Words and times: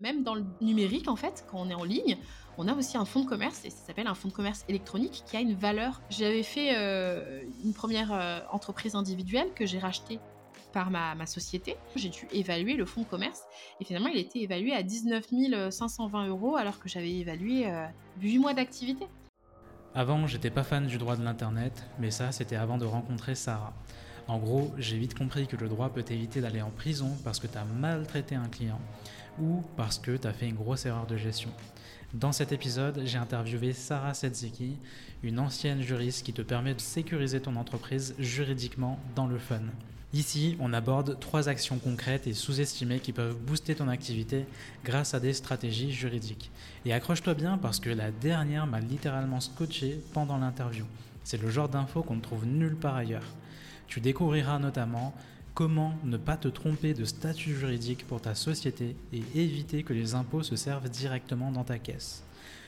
Même 0.00 0.22
dans 0.22 0.34
le 0.34 0.44
numérique, 0.60 1.08
en 1.08 1.16
fait, 1.16 1.46
quand 1.50 1.58
on 1.58 1.70
est 1.70 1.74
en 1.74 1.84
ligne, 1.84 2.18
on 2.58 2.68
a 2.68 2.74
aussi 2.74 2.98
un 2.98 3.06
fonds 3.06 3.24
de 3.24 3.28
commerce, 3.28 3.64
et 3.64 3.70
ça 3.70 3.78
s'appelle 3.86 4.06
un 4.06 4.14
fonds 4.14 4.28
de 4.28 4.32
commerce 4.34 4.62
électronique, 4.68 5.22
qui 5.24 5.38
a 5.38 5.40
une 5.40 5.54
valeur. 5.54 6.02
J'avais 6.10 6.42
fait 6.42 6.76
euh, 6.76 7.42
une 7.64 7.72
première 7.72 8.12
euh, 8.12 8.40
entreprise 8.52 8.94
individuelle 8.94 9.48
que 9.54 9.64
j'ai 9.64 9.78
rachetée 9.78 10.20
par 10.74 10.90
ma, 10.90 11.14
ma 11.14 11.24
société. 11.24 11.76
J'ai 11.94 12.10
dû 12.10 12.28
évaluer 12.30 12.74
le 12.74 12.84
fonds 12.84 13.02
de 13.02 13.06
commerce, 13.06 13.44
et 13.80 13.86
finalement, 13.86 14.08
il 14.08 14.18
était 14.18 14.40
évalué 14.40 14.74
à 14.74 14.82
19 14.82 15.70
520 15.70 16.26
euros, 16.28 16.56
alors 16.56 16.78
que 16.78 16.90
j'avais 16.90 17.12
évalué 17.12 17.66
euh, 17.66 17.86
8 18.20 18.38
mois 18.38 18.52
d'activité. 18.52 19.06
Avant, 19.94 20.26
j'étais 20.26 20.50
pas 20.50 20.62
fan 20.62 20.86
du 20.86 20.98
droit 20.98 21.16
de 21.16 21.24
l'Internet, 21.24 21.86
mais 21.98 22.10
ça, 22.10 22.32
c'était 22.32 22.56
avant 22.56 22.76
de 22.76 22.84
rencontrer 22.84 23.34
Sarah. 23.34 23.72
En 24.28 24.38
gros, 24.38 24.74
j'ai 24.76 24.98
vite 24.98 25.16
compris 25.16 25.46
que 25.46 25.56
le 25.56 25.68
droit 25.68 25.90
peut 25.90 26.02
t'éviter 26.02 26.40
d'aller 26.40 26.60
en 26.60 26.70
prison 26.70 27.16
parce 27.22 27.38
que 27.38 27.46
tu 27.46 27.56
as 27.56 27.64
maltraité 27.64 28.34
un 28.34 28.48
client 28.48 28.80
ou 29.40 29.62
parce 29.76 29.98
que 29.98 30.16
tu 30.16 30.26
as 30.26 30.32
fait 30.32 30.48
une 30.48 30.56
grosse 30.56 30.84
erreur 30.86 31.06
de 31.06 31.16
gestion. 31.16 31.50
Dans 32.12 32.32
cet 32.32 32.50
épisode, 32.50 33.02
j'ai 33.04 33.18
interviewé 33.18 33.72
Sarah 33.72 34.14
Sedzeki, 34.14 34.76
une 35.22 35.38
ancienne 35.38 35.82
juriste 35.82 36.24
qui 36.24 36.32
te 36.32 36.42
permet 36.42 36.74
de 36.74 36.80
sécuriser 36.80 37.40
ton 37.40 37.56
entreprise 37.56 38.14
juridiquement 38.18 38.98
dans 39.14 39.26
le 39.26 39.38
fun. 39.38 39.60
Ici, 40.12 40.56
on 40.60 40.72
aborde 40.72 41.20
trois 41.20 41.48
actions 41.48 41.78
concrètes 41.78 42.26
et 42.26 42.32
sous-estimées 42.32 43.00
qui 43.00 43.12
peuvent 43.12 43.36
booster 43.36 43.74
ton 43.74 43.88
activité 43.88 44.46
grâce 44.84 45.14
à 45.14 45.20
des 45.20 45.34
stratégies 45.34 45.92
juridiques. 45.92 46.50
Et 46.84 46.92
accroche-toi 46.92 47.34
bien 47.34 47.58
parce 47.58 47.80
que 47.80 47.90
la 47.90 48.10
dernière 48.10 48.66
m'a 48.66 48.80
littéralement 48.80 49.40
scotché 49.40 50.00
pendant 50.14 50.38
l'interview. 50.38 50.86
C'est 51.22 51.42
le 51.42 51.50
genre 51.50 51.68
d'infos 51.68 52.02
qu'on 52.02 52.16
ne 52.16 52.20
trouve 52.20 52.46
nulle 52.46 52.76
part 52.76 52.94
ailleurs. 52.94 53.26
Tu 53.86 54.00
découvriras 54.00 54.58
notamment 54.58 55.14
comment 55.54 55.94
ne 56.04 56.18
pas 56.18 56.36
te 56.36 56.48
tromper 56.48 56.92
de 56.92 57.04
statut 57.04 57.56
juridique 57.56 58.06
pour 58.06 58.20
ta 58.20 58.34
société 58.34 58.94
et 59.12 59.22
éviter 59.34 59.82
que 59.82 59.94
les 59.94 60.14
impôts 60.14 60.42
se 60.42 60.54
servent 60.54 60.90
directement 60.90 61.50
dans 61.50 61.64
ta 61.64 61.78
caisse. 61.78 62.22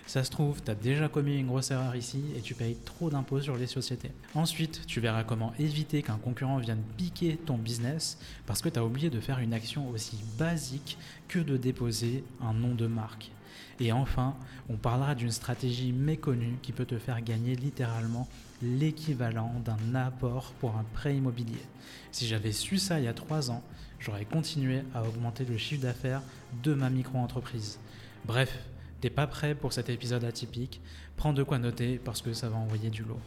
Ça 0.06 0.24
se 0.24 0.30
trouve, 0.30 0.62
tu 0.62 0.70
as 0.70 0.74
déjà 0.74 1.10
commis 1.10 1.38
une 1.38 1.48
grosse 1.48 1.70
erreur 1.70 1.94
ici 1.94 2.24
et 2.34 2.40
tu 2.40 2.54
payes 2.54 2.78
trop 2.86 3.10
d'impôts 3.10 3.42
sur 3.42 3.58
les 3.58 3.66
sociétés. 3.66 4.10
Ensuite, 4.34 4.86
tu 4.86 5.00
verras 5.00 5.22
comment 5.22 5.52
éviter 5.58 6.02
qu'un 6.02 6.16
concurrent 6.16 6.56
vienne 6.56 6.82
piquer 6.96 7.36
ton 7.36 7.58
business 7.58 8.18
parce 8.46 8.62
que 8.62 8.70
tu 8.70 8.78
as 8.78 8.84
oublié 8.86 9.10
de 9.10 9.20
faire 9.20 9.38
une 9.38 9.52
action 9.52 9.90
aussi 9.90 10.16
basique 10.38 10.96
que 11.28 11.38
de 11.38 11.58
déposer 11.58 12.24
un 12.40 12.54
nom 12.54 12.74
de 12.74 12.86
marque. 12.86 13.30
Et 13.80 13.92
enfin, 13.92 14.34
on 14.70 14.76
parlera 14.76 15.14
d'une 15.14 15.30
stratégie 15.30 15.92
méconnue 15.92 16.56
qui 16.62 16.72
peut 16.72 16.86
te 16.86 16.98
faire 16.98 17.20
gagner 17.20 17.54
littéralement 17.54 18.26
l'équivalent 18.62 19.54
d'un 19.64 19.94
apport 19.94 20.52
pour 20.60 20.76
un 20.76 20.84
prêt 20.94 21.16
immobilier. 21.16 21.62
Si 22.12 22.26
j'avais 22.26 22.52
su 22.52 22.78
ça 22.78 22.98
il 22.98 23.04
y 23.04 23.08
a 23.08 23.14
3 23.14 23.50
ans, 23.50 23.62
j'aurais 23.98 24.24
continué 24.24 24.82
à 24.94 25.02
augmenter 25.02 25.44
le 25.44 25.56
chiffre 25.56 25.82
d'affaires 25.82 26.22
de 26.62 26.74
ma 26.74 26.90
micro-entreprise. 26.90 27.78
Bref, 28.24 28.58
t'es 29.00 29.10
pas 29.10 29.26
prêt 29.26 29.54
pour 29.54 29.72
cet 29.72 29.88
épisode 29.88 30.24
atypique, 30.24 30.80
prends 31.16 31.32
de 31.32 31.42
quoi 31.42 31.58
noter 31.58 31.98
parce 31.98 32.22
que 32.22 32.32
ça 32.32 32.48
va 32.48 32.56
envoyer 32.56 32.90
du 32.90 33.02
lourd. 33.02 33.20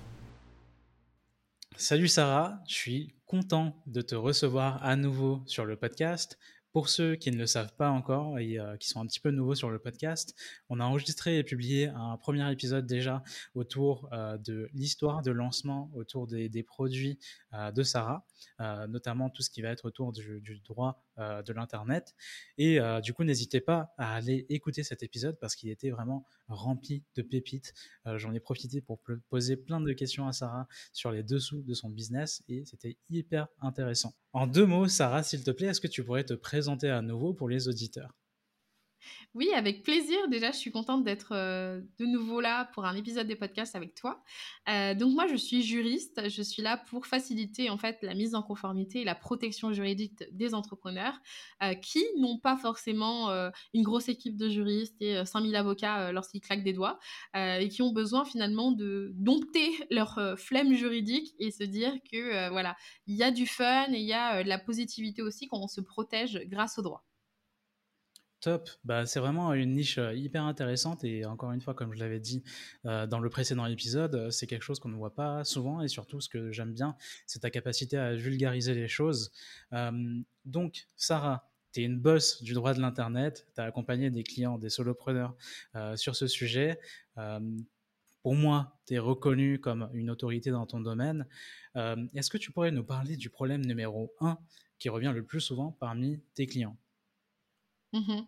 Salut 1.77 2.09
Sarah, 2.09 2.59
je 2.67 2.75
suis 2.75 3.16
content 3.25 3.81
de 3.88 4.01
te 4.01 4.13
recevoir 4.13 4.83
à 4.83 4.95
nouveau 4.95 5.41
sur 5.45 5.66
le 5.66 5.77
podcast. 5.77 6.38
Pour 6.73 6.88
ceux 6.88 7.16
qui 7.16 7.31
ne 7.31 7.38
le 7.38 7.47
savent 7.47 7.75
pas 7.75 7.89
encore 7.89 8.39
et 8.39 8.58
euh, 8.58 8.77
qui 8.77 8.88
sont 8.88 9.02
un 9.02 9.05
petit 9.05 9.19
peu 9.19 9.31
nouveaux 9.31 9.55
sur 9.55 9.69
le 9.69 9.77
podcast, 9.77 10.33
on 10.69 10.80
a 10.80 10.86
enregistré 10.86 11.38
et 11.38 11.44
publié 11.44 11.88
un 11.88 12.16
premier 12.16 12.50
épisode 12.50 12.86
déjà 12.86 13.23
autour 13.55 14.08
euh, 14.13 14.38
de 14.38 14.69
l'histoire 14.73 15.22
de 15.22 15.31
lancement, 15.31 15.91
autour 15.95 16.28
des, 16.28 16.63
produits 16.63 17.19
de 17.53 17.83
Sarah, 17.83 18.25
notamment 18.88 19.30
tout 19.30 19.41
ce 19.41 19.49
qui 19.49 19.61
va 19.61 19.69
être 19.69 19.85
autour 19.85 20.11
du, 20.11 20.61
droit 20.66 21.03
de 21.17 21.53
l'Internet. 21.53 22.16
Et 22.57 22.80
du 23.03 23.13
coup, 23.13 23.23
n'hésitez 23.23 23.61
pas 23.61 23.94
à 23.97 24.16
aller 24.16 24.45
écouter 24.49 24.83
cet 24.83 25.03
épisode 25.03 25.38
parce 25.39 25.55
qu'il 25.55 25.69
était 25.69 25.89
vraiment 25.89 26.25
rempli 26.47 27.03
de 27.16 27.22
pépites. 27.22 27.73
J'en 28.05 28.33
ai 28.33 28.39
profité 28.39 28.81
pour 28.81 28.99
poser 29.29 29.57
plein 29.57 29.81
de 29.81 29.94
questions 29.94 30.27
à 30.27 30.33
Sarah 30.33 30.67
sur 30.94 31.11
les 31.11 31.23
dessous 31.23 31.61
de 31.61 31.73
son 31.73 31.89
business 31.89 32.44
et 32.47 32.66
c'était 32.66 32.97
hyper 33.09 33.47
intéressant. 33.59 34.13
En 34.33 34.47
deux 34.47 34.66
mots, 34.66 34.88
Sarah, 34.88 35.23
s'il 35.23 35.44
te 35.44 35.51
plaît, 35.51 35.68
est-ce 35.68 35.81
que 35.81 35.88
tu 35.88 36.03
pourrais 36.03 36.23
te 36.23 36.33
présenter 36.33 36.89
à 36.89 37.01
nouveau 37.01 37.33
pour 37.33 37.50
les 37.50 37.68
auditeurs? 37.68 38.20
Oui, 39.34 39.50
avec 39.56 39.84
plaisir. 39.84 40.28
Déjà, 40.28 40.51
je 40.51 40.57
suis 40.57 40.72
contente 40.72 41.03
d'être 41.06 41.29
euh, 41.31 41.81
de 42.00 42.06
nouveau 42.06 42.41
là 42.41 42.66
pour 42.73 42.85
un 42.85 42.95
épisode 42.95 43.28
des 43.28 43.38
podcasts 43.38 43.75
avec 43.75 43.95
toi. 43.95 44.22
Euh, 44.69 44.94
donc 44.94 45.13
moi, 45.13 45.25
je 45.28 45.35
suis 45.35 45.63
juriste. 45.63 46.28
Je 46.28 46.41
suis 46.41 46.62
là 46.62 46.75
pour 46.78 47.07
faciliter 47.07 47.69
en 47.69 47.78
fait 47.78 47.97
la 48.01 48.13
mise 48.13 48.35
en 48.35 48.41
conformité 48.41 49.01
et 49.01 49.03
la 49.06 49.16
protection 49.16 49.72
juridique 49.72 50.23
des 50.34 50.53
entrepreneurs 50.53 51.17
euh, 51.63 51.73
qui 51.75 52.03
n'ont 52.19 52.39
pas 52.39 52.57
forcément 52.57 53.29
une 53.73 53.84
grosse 53.84 54.09
équipe 54.09 54.35
de 54.35 54.50
juristes 54.50 54.95
et 55.01 55.23
5000 55.25 55.56
avocats 55.56 56.12
lorsqu'ils 56.12 56.41
claquent 56.41 56.63
des 56.63 56.73
doigts 56.73 57.00
et 57.35 57.69
qui 57.69 57.81
ont 57.81 57.91
besoin 57.91 58.25
finalement 58.25 58.72
de 58.72 59.12
dompter 59.16 59.72
leur 59.89 60.19
flemme 60.38 60.73
juridique 60.73 61.33
et 61.39 61.51
se 61.51 61.63
dire 61.63 61.94
que 62.12 62.50
voilà, 62.50 62.75
il 63.07 63.16
y 63.16 63.23
a 63.23 63.31
du 63.31 63.47
fun 63.47 63.91
et 63.91 64.00
il 64.00 64.06
y 64.06 64.13
a 64.13 64.44
de 64.44 64.50
la 64.50 64.59
positivité 64.59 65.22
aussi 65.22 65.47
quand 65.47 65.59
on 65.59 65.68
se 65.68 65.81
protège 65.81 66.41
grâce 66.47 66.78
au 66.78 66.81
droit. 66.81 67.06
Top, 68.41 68.72
bah, 68.84 69.06
c'est 69.06 69.19
vraiment 69.19 69.53
une 69.53 69.74
niche 69.74 70.00
euh, 70.00 70.16
hyper 70.16 70.44
intéressante 70.44 71.03
et 71.03 71.25
encore 71.25 71.52
une 71.52 71.62
fois, 71.62 71.75
comme 71.75 71.94
je 71.94 72.00
l'avais 72.00 72.19
dit 72.19 72.44
euh, 72.88 73.06
dans 73.06 73.19
le 73.19 73.29
précédent 73.29 73.68
épisode, 73.68 74.16
euh, 74.16 74.31
c'est 74.31 74.47
quelque 74.47 74.63
chose 74.63 74.79
qu'on 74.79 74.90
ne 74.90 74.96
voit 74.96 75.13
pas 75.13 75.44
souvent 75.44 75.79
et 75.79 75.88
surtout 75.88 76.19
ce 76.22 76.28
que 76.28 76.51
j'aime 76.51 76.74
bien, 76.74 76.96
c'est 77.28 77.41
ta 77.41 77.51
capacité 77.51 77.97
à 77.97 78.16
vulgariser 78.16 78.74
les 78.74 78.88
choses. 78.88 79.31
donc, 80.46 80.88
Sarah, 80.96 81.51
tu 81.72 81.81
es 81.81 81.84
une 81.84 82.00
boss 82.00 82.41
du 82.41 82.53
droit 82.53 82.74
de 82.74 82.81
l'Internet, 82.81 83.47
tu 83.53 83.62
as 83.62 83.66
accompagné 83.66 84.09
des 84.09 84.24
clients, 84.24 84.57
des 84.57 84.69
solopreneurs 84.69 85.35
sur 85.96 86.16
ce 86.16 86.25
sujet. 86.28 86.80
pour 88.24 88.35
moi, 88.35 88.75
tu 88.88 88.96
es 88.96 89.00
reconnu 89.00 89.59
comme 89.59 89.90
une 89.94 90.09
autorité 90.09 90.50
dans 90.50 90.66
ton 90.66 90.80
domaine. 90.80 91.28
Est-ce 91.75 92.30
que 92.30 92.38
tu 92.38 92.51
pourrais 92.51 92.72
nous 92.72 92.84
parler 92.84 93.18
du 93.18 93.30
problème 93.30 93.66
numéro 93.66 94.13
un 94.19 94.38
qui 94.80 94.90
revient 94.90 95.12
le 95.13 95.24
plus 95.24 95.41
souvent 95.41 95.78
parmi 95.80 96.19
tes 96.34 96.47
clients? 96.47 96.75
Mmh 97.94 98.22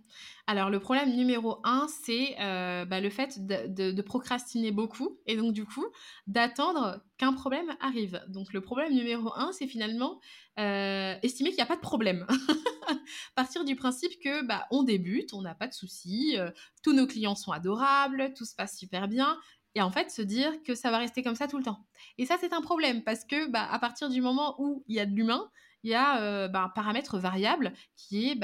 Alors, 0.48 0.70
le 0.70 0.80
problème 0.80 1.16
numéro 1.16 1.60
un, 1.64 1.88
c'est 1.88 2.36
euh, 2.42 2.84
bah, 2.84 3.00
le 3.00 3.10
fait 3.10 3.46
de, 3.46 4.02
procrastiner 4.02 4.72
beaucoup 4.72 5.20
et 5.26 5.38
donc, 5.38 5.54
du 5.54 5.66
coup, 5.66 5.86
d'attendre 6.28 7.02
qu'un 7.18 7.32
problème 7.32 7.74
arrive. 7.80 8.22
Donc, 8.28 8.52
le 8.52 8.60
problème 8.60 8.94
numéro 8.94 9.32
un, 9.36 9.54
c'est 9.54 9.68
finalement 9.68 10.20
euh, 10.60 11.16
estimer 11.24 11.50
qu'il 11.50 11.58
n'y 11.58 11.64
a 11.64 11.68
pas 11.68 11.78
de 11.78 11.82
problème. 11.82 12.28
Partir 13.36 13.64
du 13.64 13.78
principe 13.78 14.20
que 14.22 14.46
bah, 14.46 14.68
on 14.70 14.84
débute, 14.84 15.34
on 15.34 15.42
n'a 15.42 15.56
pas 15.56 15.68
de 15.68 15.74
soucis, 15.74 16.38
euh, 16.38 16.52
tous 16.84 16.94
nos 16.94 17.08
clients 17.08 17.36
sont 17.36 17.54
adorables, 17.54 18.34
tout 18.36 18.46
se 18.46 18.56
passe 18.56 18.78
super 18.78 19.08
bien. 19.08 19.38
Et 19.76 19.82
en 19.82 19.92
fait, 19.92 20.12
se 20.12 20.22
dire 20.22 20.52
que 20.64 20.76
ça 20.76 20.92
va 20.92 20.98
rester 20.98 21.24
comme 21.24 21.36
ça 21.36 21.48
tout 21.48 21.58
le 21.58 21.64
temps. 21.64 21.88
Et 22.18 22.26
ça, 22.26 22.36
c'est 22.40 22.54
un 22.54 22.62
problème 22.62 23.02
parce 23.04 23.24
que 23.24 23.50
bah, 23.50 23.66
à 23.72 23.80
partir 23.80 24.10
du 24.10 24.22
moment 24.22 24.56
où 24.60 24.84
il 24.88 24.98
y 24.98 25.00
a 25.00 25.06
de 25.06 25.16
l'humain, 25.16 25.50
il 25.84 25.92
y 25.92 25.96
a 25.96 26.48
un 26.54 26.70
paramètre 26.70 27.18
variable 27.18 27.74
qui 27.98 28.30
est 28.30 28.36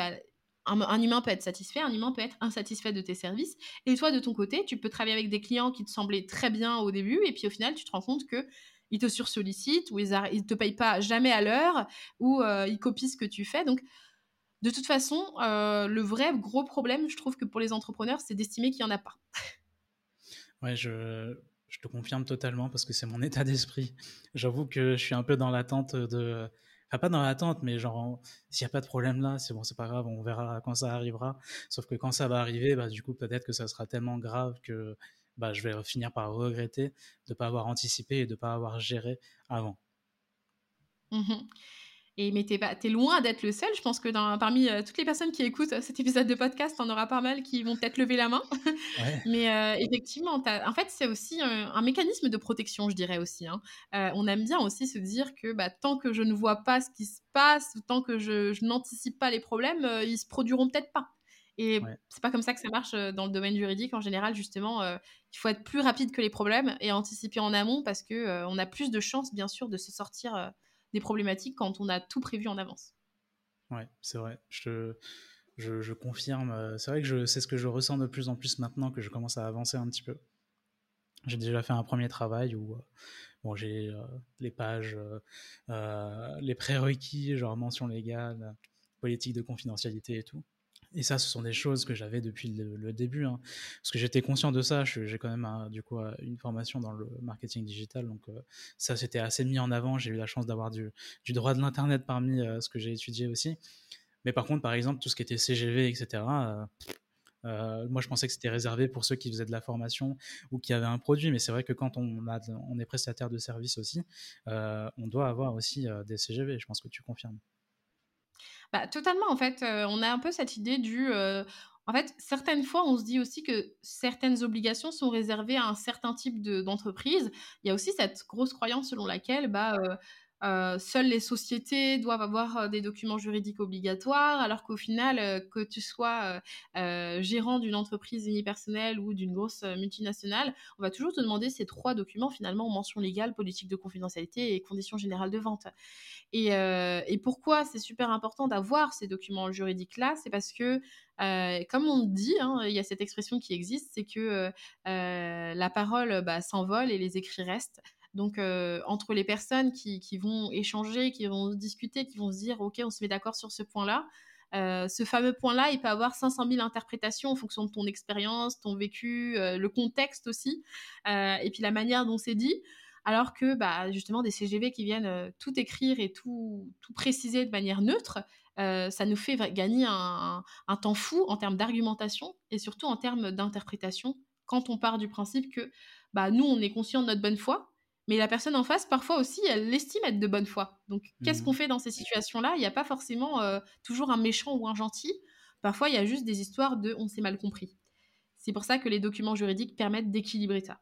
un, 0.71 1.01
humain 1.01 1.21
peut 1.21 1.31
être 1.31 1.43
satisfait, 1.43 1.81
un 1.81 1.93
humain 1.93 2.11
peut 2.11 2.21
être 2.21 2.37
insatisfait 2.41 2.93
de 2.93 3.01
tes 3.01 3.15
services. 3.15 3.57
Et 3.85 3.95
toi, 3.95 4.11
de 4.11 4.19
ton 4.19 4.33
côté, 4.33 4.65
tu 4.65 4.77
peux 4.77 4.89
travailler 4.89 5.15
avec 5.15 5.29
des 5.29 5.41
clients 5.41 5.71
qui 5.71 5.83
te 5.83 5.89
semblaient 5.89 6.25
très 6.25 6.49
bien 6.49 6.77
au 6.77 6.91
début, 6.91 7.19
et 7.25 7.31
puis 7.31 7.47
au 7.47 7.49
final, 7.49 7.73
tu 7.73 7.85
te 7.85 7.91
rends 7.91 8.01
compte 8.01 8.27
que 8.27 8.47
ils 8.91 8.99
te 8.99 9.07
sursollicitent, 9.07 9.91
ou 9.91 9.99
ils, 9.99 10.09
ne 10.09 10.47
te 10.47 10.53
payent 10.53 10.75
pas 10.75 10.99
jamais 10.99 11.31
à 11.31 11.41
l'heure, 11.41 11.87
ou 12.19 12.41
euh, 12.41 12.67
ils 12.67 12.79
copient 12.79 13.07
ce 13.07 13.17
que 13.17 13.25
tu 13.25 13.45
fais. 13.45 13.63
Donc, 13.63 13.81
de 14.61 14.69
toute 14.71 14.85
façon, 14.85 15.23
euh, 15.41 15.87
le 15.87 16.01
vrai 16.01 16.31
gros 16.33 16.63
problème, 16.63 17.07
je 17.07 17.15
trouve 17.15 17.37
que 17.37 17.45
pour 17.45 17.59
les 17.59 17.71
entrepreneurs, 17.71 18.19
c'est 18.19 18.33
d'estimer 18.35 18.71
qu'il 18.71 18.85
n'y 18.85 18.91
en 18.91 18.95
a 18.95 18.99
pas. 18.99 19.15
Ouais, 20.61 20.75
je, 20.75 21.37
je 21.69 21.79
te 21.79 21.87
confirme 21.87 22.25
totalement 22.25 22.67
parce 22.67 22.83
que 22.83 22.91
c'est 22.91 23.05
mon 23.05 23.21
état 23.21 23.45
d'esprit. 23.45 23.93
J'avoue 24.35 24.65
que 24.65 24.97
je 24.97 25.01
suis 25.05 25.15
un 25.15 25.23
peu 25.23 25.37
dans 25.37 25.51
l'attente 25.51 25.95
de 25.95 26.49
pas 26.97 27.09
dans 27.09 27.21
l'attente, 27.21 27.61
mais 27.63 27.77
genre, 27.77 28.19
s'il 28.49 28.65
n'y 28.65 28.69
a 28.69 28.71
pas 28.71 28.81
de 28.81 28.87
problème 28.87 29.21
là, 29.21 29.37
c'est 29.37 29.53
bon, 29.53 29.63
c'est 29.63 29.77
pas 29.77 29.87
grave, 29.87 30.07
on 30.07 30.21
verra 30.23 30.61
quand 30.61 30.75
ça 30.75 30.93
arrivera. 30.93 31.37
Sauf 31.69 31.85
que 31.85 31.95
quand 31.95 32.11
ça 32.11 32.27
va 32.27 32.39
arriver, 32.41 32.75
bah, 32.75 32.87
du 32.89 33.03
coup, 33.03 33.13
peut-être 33.13 33.45
que 33.45 33.53
ça 33.53 33.67
sera 33.67 33.85
tellement 33.85 34.17
grave 34.17 34.59
que 34.63 34.97
bah, 35.37 35.53
je 35.53 35.61
vais 35.61 35.83
finir 35.83 36.11
par 36.11 36.33
regretter 36.33 36.89
de 36.89 36.93
ne 37.29 37.35
pas 37.35 37.47
avoir 37.47 37.67
anticipé 37.67 38.19
et 38.19 38.25
de 38.25 38.31
ne 38.33 38.35
pas 38.35 38.53
avoir 38.53 38.79
géré 38.79 39.19
avant. 39.49 39.77
Mmh 41.11 41.49
et, 42.19 42.31
mais 42.31 42.43
tu 42.43 42.53
es, 42.53 42.89
loin 42.89 43.21
d'être 43.21 43.43
le 43.43 43.53
seul. 43.53 43.69
Je 43.77 43.81
pense 43.81 44.01
que 44.01 44.09
dans, 44.09 44.37
parmi 44.37 44.67
euh, 44.67 44.81
toutes 44.83 44.97
les 44.97 45.05
personnes 45.05 45.31
qui 45.31 45.41
écoutent 45.43 45.71
euh, 45.71 45.81
cet 45.81 46.01
épisode 46.01 46.27
de 46.27 46.35
podcast, 46.35 46.75
on 46.79 46.89
aura 46.89 47.07
pas 47.07 47.21
mal 47.21 47.43
qui 47.43 47.63
vont 47.63 47.77
peut-être 47.77 47.97
lever 47.97 48.17
la 48.17 48.27
main. 48.27 48.43
mais 49.25 49.49
euh, 49.49 49.75
effectivement, 49.79 50.33
en 50.33 50.73
fait, 50.73 50.87
c'est 50.89 51.07
aussi 51.07 51.41
un, 51.41 51.81
mécanisme 51.81 52.27
de 52.27 52.35
protection, 52.35 52.89
je 52.89 52.95
dirais 52.95 53.19
aussi. 53.19 53.47
Hein. 53.47 53.61
on 53.93 54.27
aime 54.27 54.43
bien 54.43 54.59
aussi 54.59 54.85
se 54.85 54.99
dire 54.99 55.33
que 55.33 55.53
bah, 55.53 55.69
tant 55.69 55.97
que 55.97 56.11
je 56.11 56.21
ne 56.21 56.33
vois 56.33 56.57
pas 56.57 56.81
ce 56.81 56.89
qui 56.89 57.05
se 57.05 57.21
passe, 57.31 57.73
tant 57.87 58.01
que 58.01 58.19
je, 58.19 58.53
n'anticipe 58.65 59.17
pas 59.17 59.31
les 59.31 59.39
problèmes, 59.39 59.87
ils 60.03 60.17
se 60.17 60.27
produiront 60.27 60.67
peut-être 60.67 60.91
pas. 60.91 61.07
Et 61.57 61.81
c'est 62.09 62.21
pas 62.21 62.31
comme 62.31 62.41
ça 62.41 62.53
que 62.53 62.59
ça 62.59 62.69
marche 62.69 62.91
dans 62.91 63.25
le 63.25 63.31
domaine 63.31 63.55
juridique. 63.55 63.93
En 63.93 64.01
général, 64.01 64.35
justement, 64.35 64.83
il 64.83 65.37
faut 65.37 65.47
être 65.47 65.63
plus 65.63 65.79
rapide 65.79 66.11
que 66.11 66.21
les 66.21 66.29
problèmes 66.29 66.75
et 66.81 66.91
anticiper 66.91 67.39
en 67.39 67.53
amont 67.53 67.81
parce 67.81 68.03
que 68.03 68.45
on 68.45 68.57
a 68.57 68.65
plus 68.65 68.91
de 68.91 68.99
chances, 68.99 69.33
bien 69.33 69.47
sûr, 69.47 69.69
de 69.69 69.77
se 69.77 69.91
sortir 69.91 70.51
des 70.93 70.99
problématiques 70.99 71.55
quand 71.55 71.79
on 71.79 71.89
a 71.89 71.99
tout 71.99 72.19
prévu 72.19 72.47
en 72.47 72.57
avance. 72.57 72.93
Ouais, 73.71 73.87
c'est 74.01 74.17
vrai. 74.17 74.39
Je 74.49 74.93
je, 75.57 75.93
confirme. 75.93 76.77
C'est 76.77 76.91
vrai 76.91 77.01
que 77.01 77.25
c'est 77.25 77.41
ce 77.41 77.47
que 77.47 77.57
je 77.57 77.67
ressens 77.67 77.97
de 77.97 78.07
plus 78.07 78.29
en 78.29 78.35
plus 78.35 78.59
maintenant 78.59 78.91
que 78.91 79.01
je 79.01 79.09
commence 79.09 79.37
à 79.37 79.45
avancer 79.45 79.77
un 79.77 79.87
petit 79.87 80.03
peu. 80.03 80.17
J'ai 81.27 81.37
déjà 81.37 81.61
fait 81.61 81.73
un 81.73 81.83
premier 81.83 82.07
travail 82.07 82.55
où 82.55 82.77
bon, 83.43 83.55
j'ai 83.55 83.93
les 84.39 84.51
pages, 84.51 84.97
les 85.67 86.55
prérequis, 86.55 87.35
genre 87.35 87.57
mention 87.57 87.87
légale, 87.87 88.55
politique 89.01 89.35
de 89.35 89.41
confidentialité 89.41 90.19
et 90.19 90.23
tout. 90.23 90.43
Et 90.95 91.03
ça, 91.03 91.19
ce 91.19 91.29
sont 91.29 91.43
des 91.43 91.53
choses 91.53 91.85
que 91.85 91.93
j'avais 91.93 92.19
depuis 92.19 92.49
le, 92.49 92.93
début, 92.93 93.25
hein. 93.25 93.39
parce 93.43 93.91
que 93.91 93.99
j'étais 93.99 94.21
conscient 94.21 94.51
de 94.51 94.61
ça. 94.61 94.83
J'ai 94.85 95.17
quand 95.19 95.29
même 95.29 95.69
du 95.69 95.83
coup 95.83 95.99
une 96.19 96.37
formation 96.37 96.79
dans 96.79 96.91
le 96.91 97.07
marketing 97.21 97.63
digital, 97.63 98.07
donc 98.07 98.25
ça 98.77 98.97
c'était 98.97 99.19
assez 99.19 99.45
mis 99.45 99.59
en 99.59 99.71
avant. 99.71 99.99
J'ai 99.99 100.11
eu 100.11 100.15
la 100.15 100.25
chance 100.25 100.47
d'avoir 100.47 100.71
du, 100.71 100.91
droit 101.29 101.53
de 101.53 101.61
l'internet 101.61 102.05
parmi 102.07 102.39
ce 102.59 102.69
que 102.69 102.79
j'ai 102.79 102.91
étudié 102.91 103.27
aussi. 103.27 103.57
Mais 104.25 104.33
par 104.33 104.45
contre, 104.45 104.61
par 104.61 104.73
exemple, 104.73 104.99
tout 104.99 105.09
ce 105.09 105.15
qui 105.15 105.21
était 105.21 105.37
CGV, 105.37 105.89
etc. 105.89 106.23
moi, 107.43 108.01
je 108.01 108.07
pensais 108.07 108.25
que 108.25 108.33
c'était 108.33 108.49
réservé 108.49 108.87
pour 108.87 109.05
ceux 109.05 109.15
qui 109.15 109.29
faisaient 109.29 109.45
de 109.45 109.51
la 109.51 109.61
formation 109.61 110.17
ou 110.49 110.57
qui 110.57 110.73
avaient 110.73 110.87
un 110.87 110.97
produit, 110.97 111.31
mais 111.31 111.39
c'est 111.39 111.51
vrai 111.51 111.63
que 111.63 111.73
quand 111.73 111.97
on 111.97 112.79
est 112.79 112.85
prestataire 112.85 113.29
de 113.29 113.37
service 113.37 113.77
aussi, 113.77 114.01
on 114.47 115.07
doit 115.07 115.29
avoir 115.29 115.53
aussi 115.53 115.85
des 116.07 116.17
CGV. 116.17 116.57
Je 116.57 116.65
pense 116.65 116.81
que 116.81 116.87
tu 116.87 117.03
confirmes. 117.03 117.37
Bah, 118.73 118.87
totalement, 118.87 119.29
en 119.29 119.35
fait, 119.35 119.63
on 119.63 120.01
a 120.03 120.09
un 120.11 120.19
peu 120.19 120.31
cette 120.31 120.57
idée 120.57 120.77
du, 120.77 121.11
en 121.11 121.93
fait, 121.93 122.13
certaines 122.19 122.63
fois, 122.63 122.87
on 122.87 122.97
se 122.97 123.03
dit 123.03 123.19
aussi 123.19 123.41
que 123.41 123.73
certaines 123.81 124.43
obligations 124.43 124.91
sont 124.91 125.09
réservées 125.09 125.57
à 125.57 125.65
un 125.65 125.73
certain 125.73 126.13
type 126.13 126.41
d'entreprise. 126.43 127.31
Il 127.63 127.67
y 127.67 127.71
a 127.71 127.73
aussi 127.73 127.91
cette 127.93 128.23
grosse 128.27 128.53
croyance 128.53 128.89
selon 128.91 129.07
laquelle, 129.07 129.47
bah, 129.47 129.75
seules 130.41 131.07
les 131.07 131.19
sociétés 131.19 131.97
doivent 131.97 132.21
avoir 132.21 132.69
des 132.69 132.81
documents 132.81 133.17
juridiques 133.17 133.59
obligatoires, 133.59 134.39
alors 134.39 134.63
qu'au 134.63 134.77
final, 134.77 135.47
que 135.49 135.63
tu 135.63 135.81
sois 135.81 136.41
gérant 136.75 137.59
d'une 137.59 137.75
entreprise 137.75 138.27
unipersonnelle 138.27 138.99
ou 138.99 139.13
d'une 139.13 139.33
grosse 139.33 139.63
multinationale, 139.63 140.53
on 140.77 140.83
va 140.83 140.91
toujours 140.91 141.13
te 141.13 141.21
demander 141.21 141.49
ces 141.49 141.65
trois 141.65 141.93
documents 141.93 142.29
finalement 142.29 142.69
mention 142.69 143.01
légale, 143.01 143.33
politique 143.33 143.67
de 143.69 143.75
confidentialité 143.75 144.55
et 144.55 144.61
conditions 144.61 144.97
générales 144.97 145.31
de 145.31 145.39
vente. 145.39 145.67
Et, 146.33 146.51
pourquoi 147.23 147.65
c'est 147.65 147.79
super 147.79 148.09
important 148.11 148.47
d'avoir 148.47 148.93
ces 148.93 149.07
documents 149.07 149.51
juridiques-là? 149.51 150.15
C'est 150.21 150.29
parce 150.29 150.53
que, 150.53 150.81
comme 151.69 151.87
on 151.87 152.05
dit, 152.05 152.35
hein, 152.39 152.61
il 152.65 152.71
y 152.73 152.79
a 152.79 152.83
cette 152.83 153.01
expression 153.01 153.39
qui 153.39 153.53
existe, 153.53 153.91
c'est 153.93 154.05
que 154.05 154.51
la 154.85 155.69
parole 155.69 156.21
bah, 156.21 156.41
s'envole 156.41 156.91
et 156.91 156.97
les 156.97 157.17
écrits 157.17 157.43
restent. 157.43 157.81
Donc, 158.13 158.39
entre 158.87 159.13
les 159.13 159.23
personnes 159.23 159.71
qui, 159.71 160.17
vont 160.17 160.51
échanger, 160.51 161.11
qui 161.11 161.27
vont 161.27 161.53
discuter, 161.53 162.05
qui 162.05 162.17
vont 162.17 162.31
se 162.31 162.39
dire, 162.39 162.59
OK, 162.61 162.81
on 162.83 162.89
se 162.89 163.03
met 163.03 163.07
d'accord 163.07 163.35
sur 163.35 163.51
ce 163.51 163.63
point-là, 163.63 164.07
ce 164.53 165.03
fameux 165.05 165.33
point-là, 165.33 165.69
il 165.71 165.79
peut 165.79 165.87
avoir 165.87 166.15
500 166.15 166.49
000 166.49 166.65
interprétations 166.65 167.29
en 167.29 167.35
fonction 167.35 167.65
de 167.65 167.71
ton 167.71 167.85
expérience, 167.85 168.59
ton 168.59 168.75
vécu, 168.75 169.35
le 169.35 169.67
contexte 169.67 170.27
aussi, 170.27 170.63
et 171.05 171.49
puis 171.53 171.61
la 171.61 171.71
manière 171.71 172.05
dont 172.05 172.17
c'est 172.17 172.35
dit. 172.35 172.61
Alors 173.05 173.33
que 173.33 173.55
bah, 173.55 173.91
justement 173.91 174.21
des 174.21 174.31
CGV 174.31 174.71
qui 174.71 174.83
viennent 174.83 175.31
tout 175.39 175.57
écrire 175.59 175.99
et 175.99 176.11
tout, 176.11 176.69
tout 176.81 176.93
préciser 176.93 177.45
de 177.45 177.51
manière 177.51 177.81
neutre, 177.81 178.19
ça 178.57 179.05
nous 179.05 179.15
fait 179.15 179.37
gagner 179.53 179.85
un, 179.87 180.43
temps 180.81 180.93
fou 180.93 181.25
en 181.27 181.37
termes 181.37 181.55
d'argumentation 181.55 182.35
et 182.51 182.59
surtout 182.59 182.87
en 182.87 182.97
termes 182.97 183.31
d'interprétation 183.31 184.15
quand 184.45 184.69
on 184.69 184.77
part 184.77 184.97
du 184.97 185.07
principe 185.07 185.53
que 185.53 185.71
bah, 186.13 186.31
nous, 186.31 186.43
on 186.43 186.59
est 186.59 186.71
conscient 186.71 187.01
de 187.01 187.07
notre 187.07 187.21
bonne 187.21 187.37
foi, 187.37 187.71
mais 188.09 188.17
la 188.17 188.27
personne 188.27 188.55
en 188.55 188.63
face, 188.63 188.87
parfois 188.87 189.19
aussi, 189.19 189.39
elle 189.47 189.69
l'estime 189.69 190.01
être 190.03 190.19
de 190.19 190.25
bonne 190.25 190.47
foi. 190.47 190.81
Donc, 190.87 191.03
qu'est-ce 191.23 191.43
qu'on 191.43 191.51
mmh. 191.51 191.55
fait 191.55 191.67
dans 191.67 191.77
ces 191.77 191.91
situations-là? 191.91 192.53
Il 192.55 192.59
n'y 192.59 192.65
a 192.65 192.71
pas 192.71 192.83
forcément 192.83 193.39
toujours 193.83 194.09
un 194.09 194.17
méchant 194.17 194.57
ou 194.57 194.67
un 194.67 194.73
gentil. 194.73 195.13
Parfois, 195.61 195.89
il 195.89 195.95
y 195.95 195.97
a 195.99 196.05
juste 196.05 196.25
des 196.25 196.41
histoires 196.41 196.77
de 196.77 196.95
on 196.97 197.07
s'est 197.07 197.21
mal 197.21 197.37
compris. 197.37 197.77
C'est 198.39 198.51
pour 198.51 198.63
ça 198.63 198.79
que 198.79 198.89
les 198.89 198.99
documents 198.99 199.35
juridiques 199.35 199.75
permettent 199.75 200.09
d'équilibrer 200.09 200.61
ça. 200.61 200.81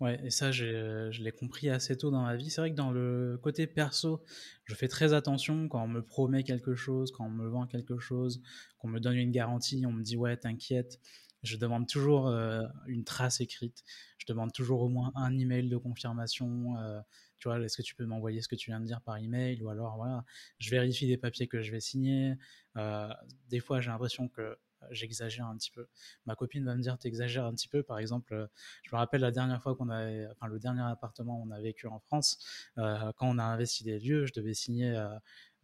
Ouais, 0.00 0.20
et 0.24 0.30
ça, 0.30 0.52
je 0.52 1.22
l'ai 1.22 1.32
compris 1.32 1.70
assez 1.70 1.96
tôt 1.96 2.12
dans 2.12 2.22
ma 2.22 2.36
vie. 2.36 2.50
C'est 2.50 2.60
vrai 2.60 2.70
que 2.70 2.76
dans 2.76 2.92
le 2.92 3.40
côté 3.42 3.66
perso, 3.66 4.22
je 4.64 4.74
fais 4.74 4.88
très 4.88 5.12
attention 5.12 5.68
quand 5.68 5.82
on 5.82 5.88
me 5.88 6.02
promet 6.02 6.44
quelque 6.44 6.76
chose, 6.76 7.10
quand 7.10 7.24
on 7.24 7.30
me 7.30 7.48
vend 7.48 7.66
quelque 7.66 7.98
chose, 7.98 8.42
qu'on 8.78 8.88
me 8.88 9.00
donne 9.00 9.16
une 9.16 9.32
garantie, 9.32 9.84
on 9.86 9.92
me 9.92 10.04
dit 10.04 10.16
ouais, 10.16 10.36
t'inquiète. 10.36 11.00
Je 11.46 11.56
demande 11.56 11.86
toujours 11.86 12.26
euh, 12.28 12.66
une 12.86 13.04
trace 13.04 13.40
écrite. 13.40 13.84
Je 14.18 14.26
demande 14.26 14.52
toujours 14.52 14.80
au 14.80 14.88
moins 14.88 15.12
un 15.14 15.38
email 15.38 15.68
de 15.68 15.76
confirmation. 15.76 16.76
Euh, 16.78 17.00
tu 17.38 17.48
vois, 17.48 17.60
est-ce 17.60 17.76
que 17.76 17.82
tu 17.82 17.94
peux 17.94 18.04
m'envoyer 18.04 18.42
ce 18.42 18.48
que 18.48 18.56
tu 18.56 18.70
viens 18.70 18.80
de 18.80 18.86
dire 18.86 19.00
par 19.00 19.16
email 19.18 19.62
Ou 19.62 19.68
alors, 19.68 19.96
voilà, 19.96 20.24
je 20.58 20.70
vérifie 20.70 21.06
les 21.06 21.16
papiers 21.16 21.46
que 21.46 21.62
je 21.62 21.70
vais 21.70 21.80
signer. 21.80 22.34
Euh, 22.76 23.08
des 23.48 23.60
fois, 23.60 23.80
j'ai 23.80 23.90
l'impression 23.90 24.28
que 24.28 24.58
j'exagère 24.90 25.46
un 25.46 25.56
petit 25.56 25.70
peu. 25.70 25.86
Ma 26.26 26.34
copine 26.34 26.64
va 26.64 26.74
me 26.74 26.82
dire, 26.82 26.98
t'exagères 26.98 27.44
un 27.44 27.54
petit 27.54 27.68
peu. 27.68 27.82
Par 27.82 27.98
exemple, 27.98 28.48
je 28.82 28.90
me 28.94 28.98
rappelle 28.98 29.20
la 29.20 29.30
dernière 29.30 29.62
fois 29.62 29.76
qu'on 29.76 29.88
avait, 29.88 30.26
enfin, 30.32 30.48
le 30.48 30.58
dernier 30.58 30.82
appartement 30.82 31.40
où 31.40 31.46
on 31.46 31.50
a 31.50 31.60
vécu 31.60 31.86
en 31.86 31.98
France, 31.98 32.38
quand 32.76 33.14
on 33.22 33.38
a 33.38 33.44
investi 33.44 33.84
des 33.84 33.98
lieux, 33.98 34.26
je 34.26 34.32
devais 34.32 34.54
signer 34.54 34.94